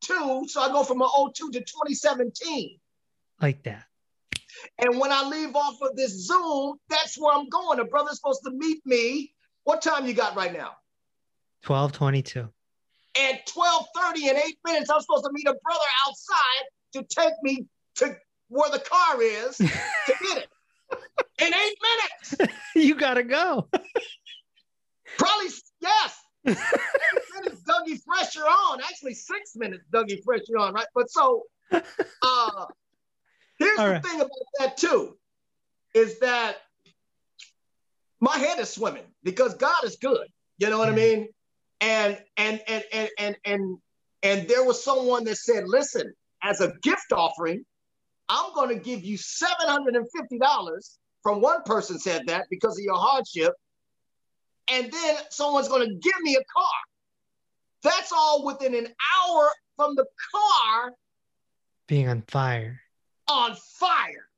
[0.04, 0.46] 02.
[0.48, 2.78] So I go from a 02 to 2017.
[3.40, 3.84] Like that.
[4.78, 7.80] And when I leave off of this Zoom, that's where I'm going.
[7.80, 9.32] A brother's supposed to meet me.
[9.64, 10.76] What time you got right now?
[11.66, 12.40] 1222.
[13.18, 17.66] At 1230 in eight minutes, I'm supposed to meet a brother outside to take me
[17.96, 18.16] to
[18.48, 19.64] where the car is to
[20.06, 20.48] get it.
[21.38, 21.76] In eight
[22.38, 22.56] minutes.
[22.74, 23.68] you gotta go.
[25.18, 25.48] Probably
[25.80, 26.20] yes.
[26.44, 28.80] minutes, Dougie Fresh, you're on.
[28.80, 30.86] Actually, six minutes, Dougie Fresh, you're on, right?
[30.94, 32.66] But so uh
[33.58, 34.04] Here's All the right.
[34.04, 35.16] thing about that too,
[35.94, 36.56] is that
[38.20, 40.26] my head is swimming because God is good.
[40.58, 41.28] You know what I mean?
[41.80, 43.78] And and and and and and
[44.22, 47.64] and there was someone that said, listen, as a gift offering,
[48.28, 53.52] I'm going to give you $750 from one person said that because of your hardship.
[54.70, 56.68] And then someone's going to give me a car.
[57.82, 60.92] That's all within an hour from the car
[61.86, 62.80] being on fire
[63.28, 64.28] on fire.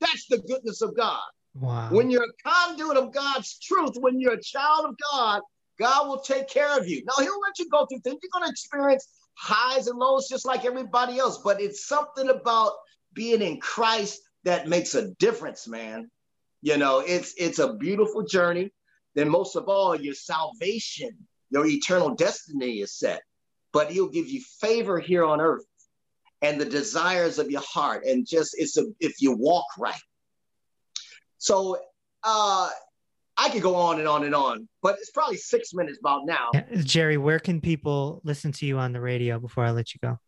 [0.00, 1.20] That's the goodness of God.
[1.54, 1.90] Wow.
[1.90, 5.42] When you're a conduit of God's truth, when you're a child of God,
[5.78, 7.02] God will take care of you.
[7.04, 8.18] Now, He'll let you go through things.
[8.22, 12.72] You're going to experience highs and lows just like everybody else, but it's something about
[13.14, 16.10] being in Christ that makes a difference, man.
[16.62, 18.70] You know, it's it's a beautiful journey.
[19.14, 21.10] Then most of all, your salvation,
[21.50, 23.22] your eternal destiny is set.
[23.72, 25.64] But he'll give you favor here on earth
[26.42, 30.00] and the desires of your heart and just it's a, if you walk right.
[31.38, 31.78] So
[32.22, 32.68] uh
[33.38, 36.50] i could go on and on and on but it's probably six minutes about now.
[36.82, 40.18] Gerry where can people listen to you on the radio before i let you go?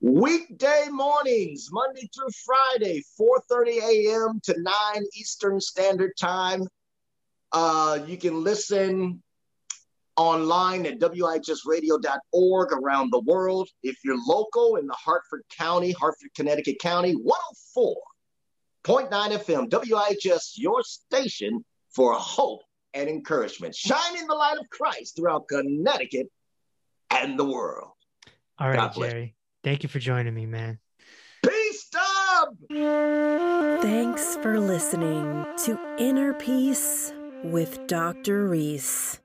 [0.00, 4.72] Weekday mornings monday through friday 4.30 a.m to 9
[5.14, 6.66] eastern standard time.
[7.52, 9.20] Uh, you can listen
[10.16, 13.68] online at WIHSradio.org around the world.
[13.82, 17.96] If you're local in the Hartford County, Hartford, Connecticut County, 104.9
[18.84, 22.62] FM, WIHS, your station for hope
[22.94, 26.28] and encouragement, shining the light of Christ throughout Connecticut
[27.10, 27.92] and the world.
[28.58, 29.34] All right, Gerry.
[29.64, 30.78] Thank you for joining me, man.
[31.42, 32.56] Peace, Dub!
[33.80, 37.12] Thanks for listening to Inner Peace
[37.44, 38.48] with Dr.
[38.48, 39.19] Reese.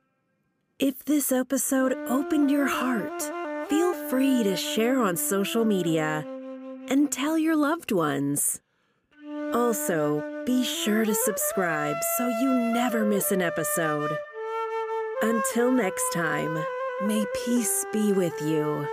[0.78, 3.22] If this episode opened your heart,
[3.70, 6.26] feel free to share on social media
[6.90, 8.60] and tell your loved ones.
[9.54, 14.18] Also, be sure to subscribe so you never miss an episode.
[15.22, 16.62] Until next time,
[17.04, 18.86] may peace be with you.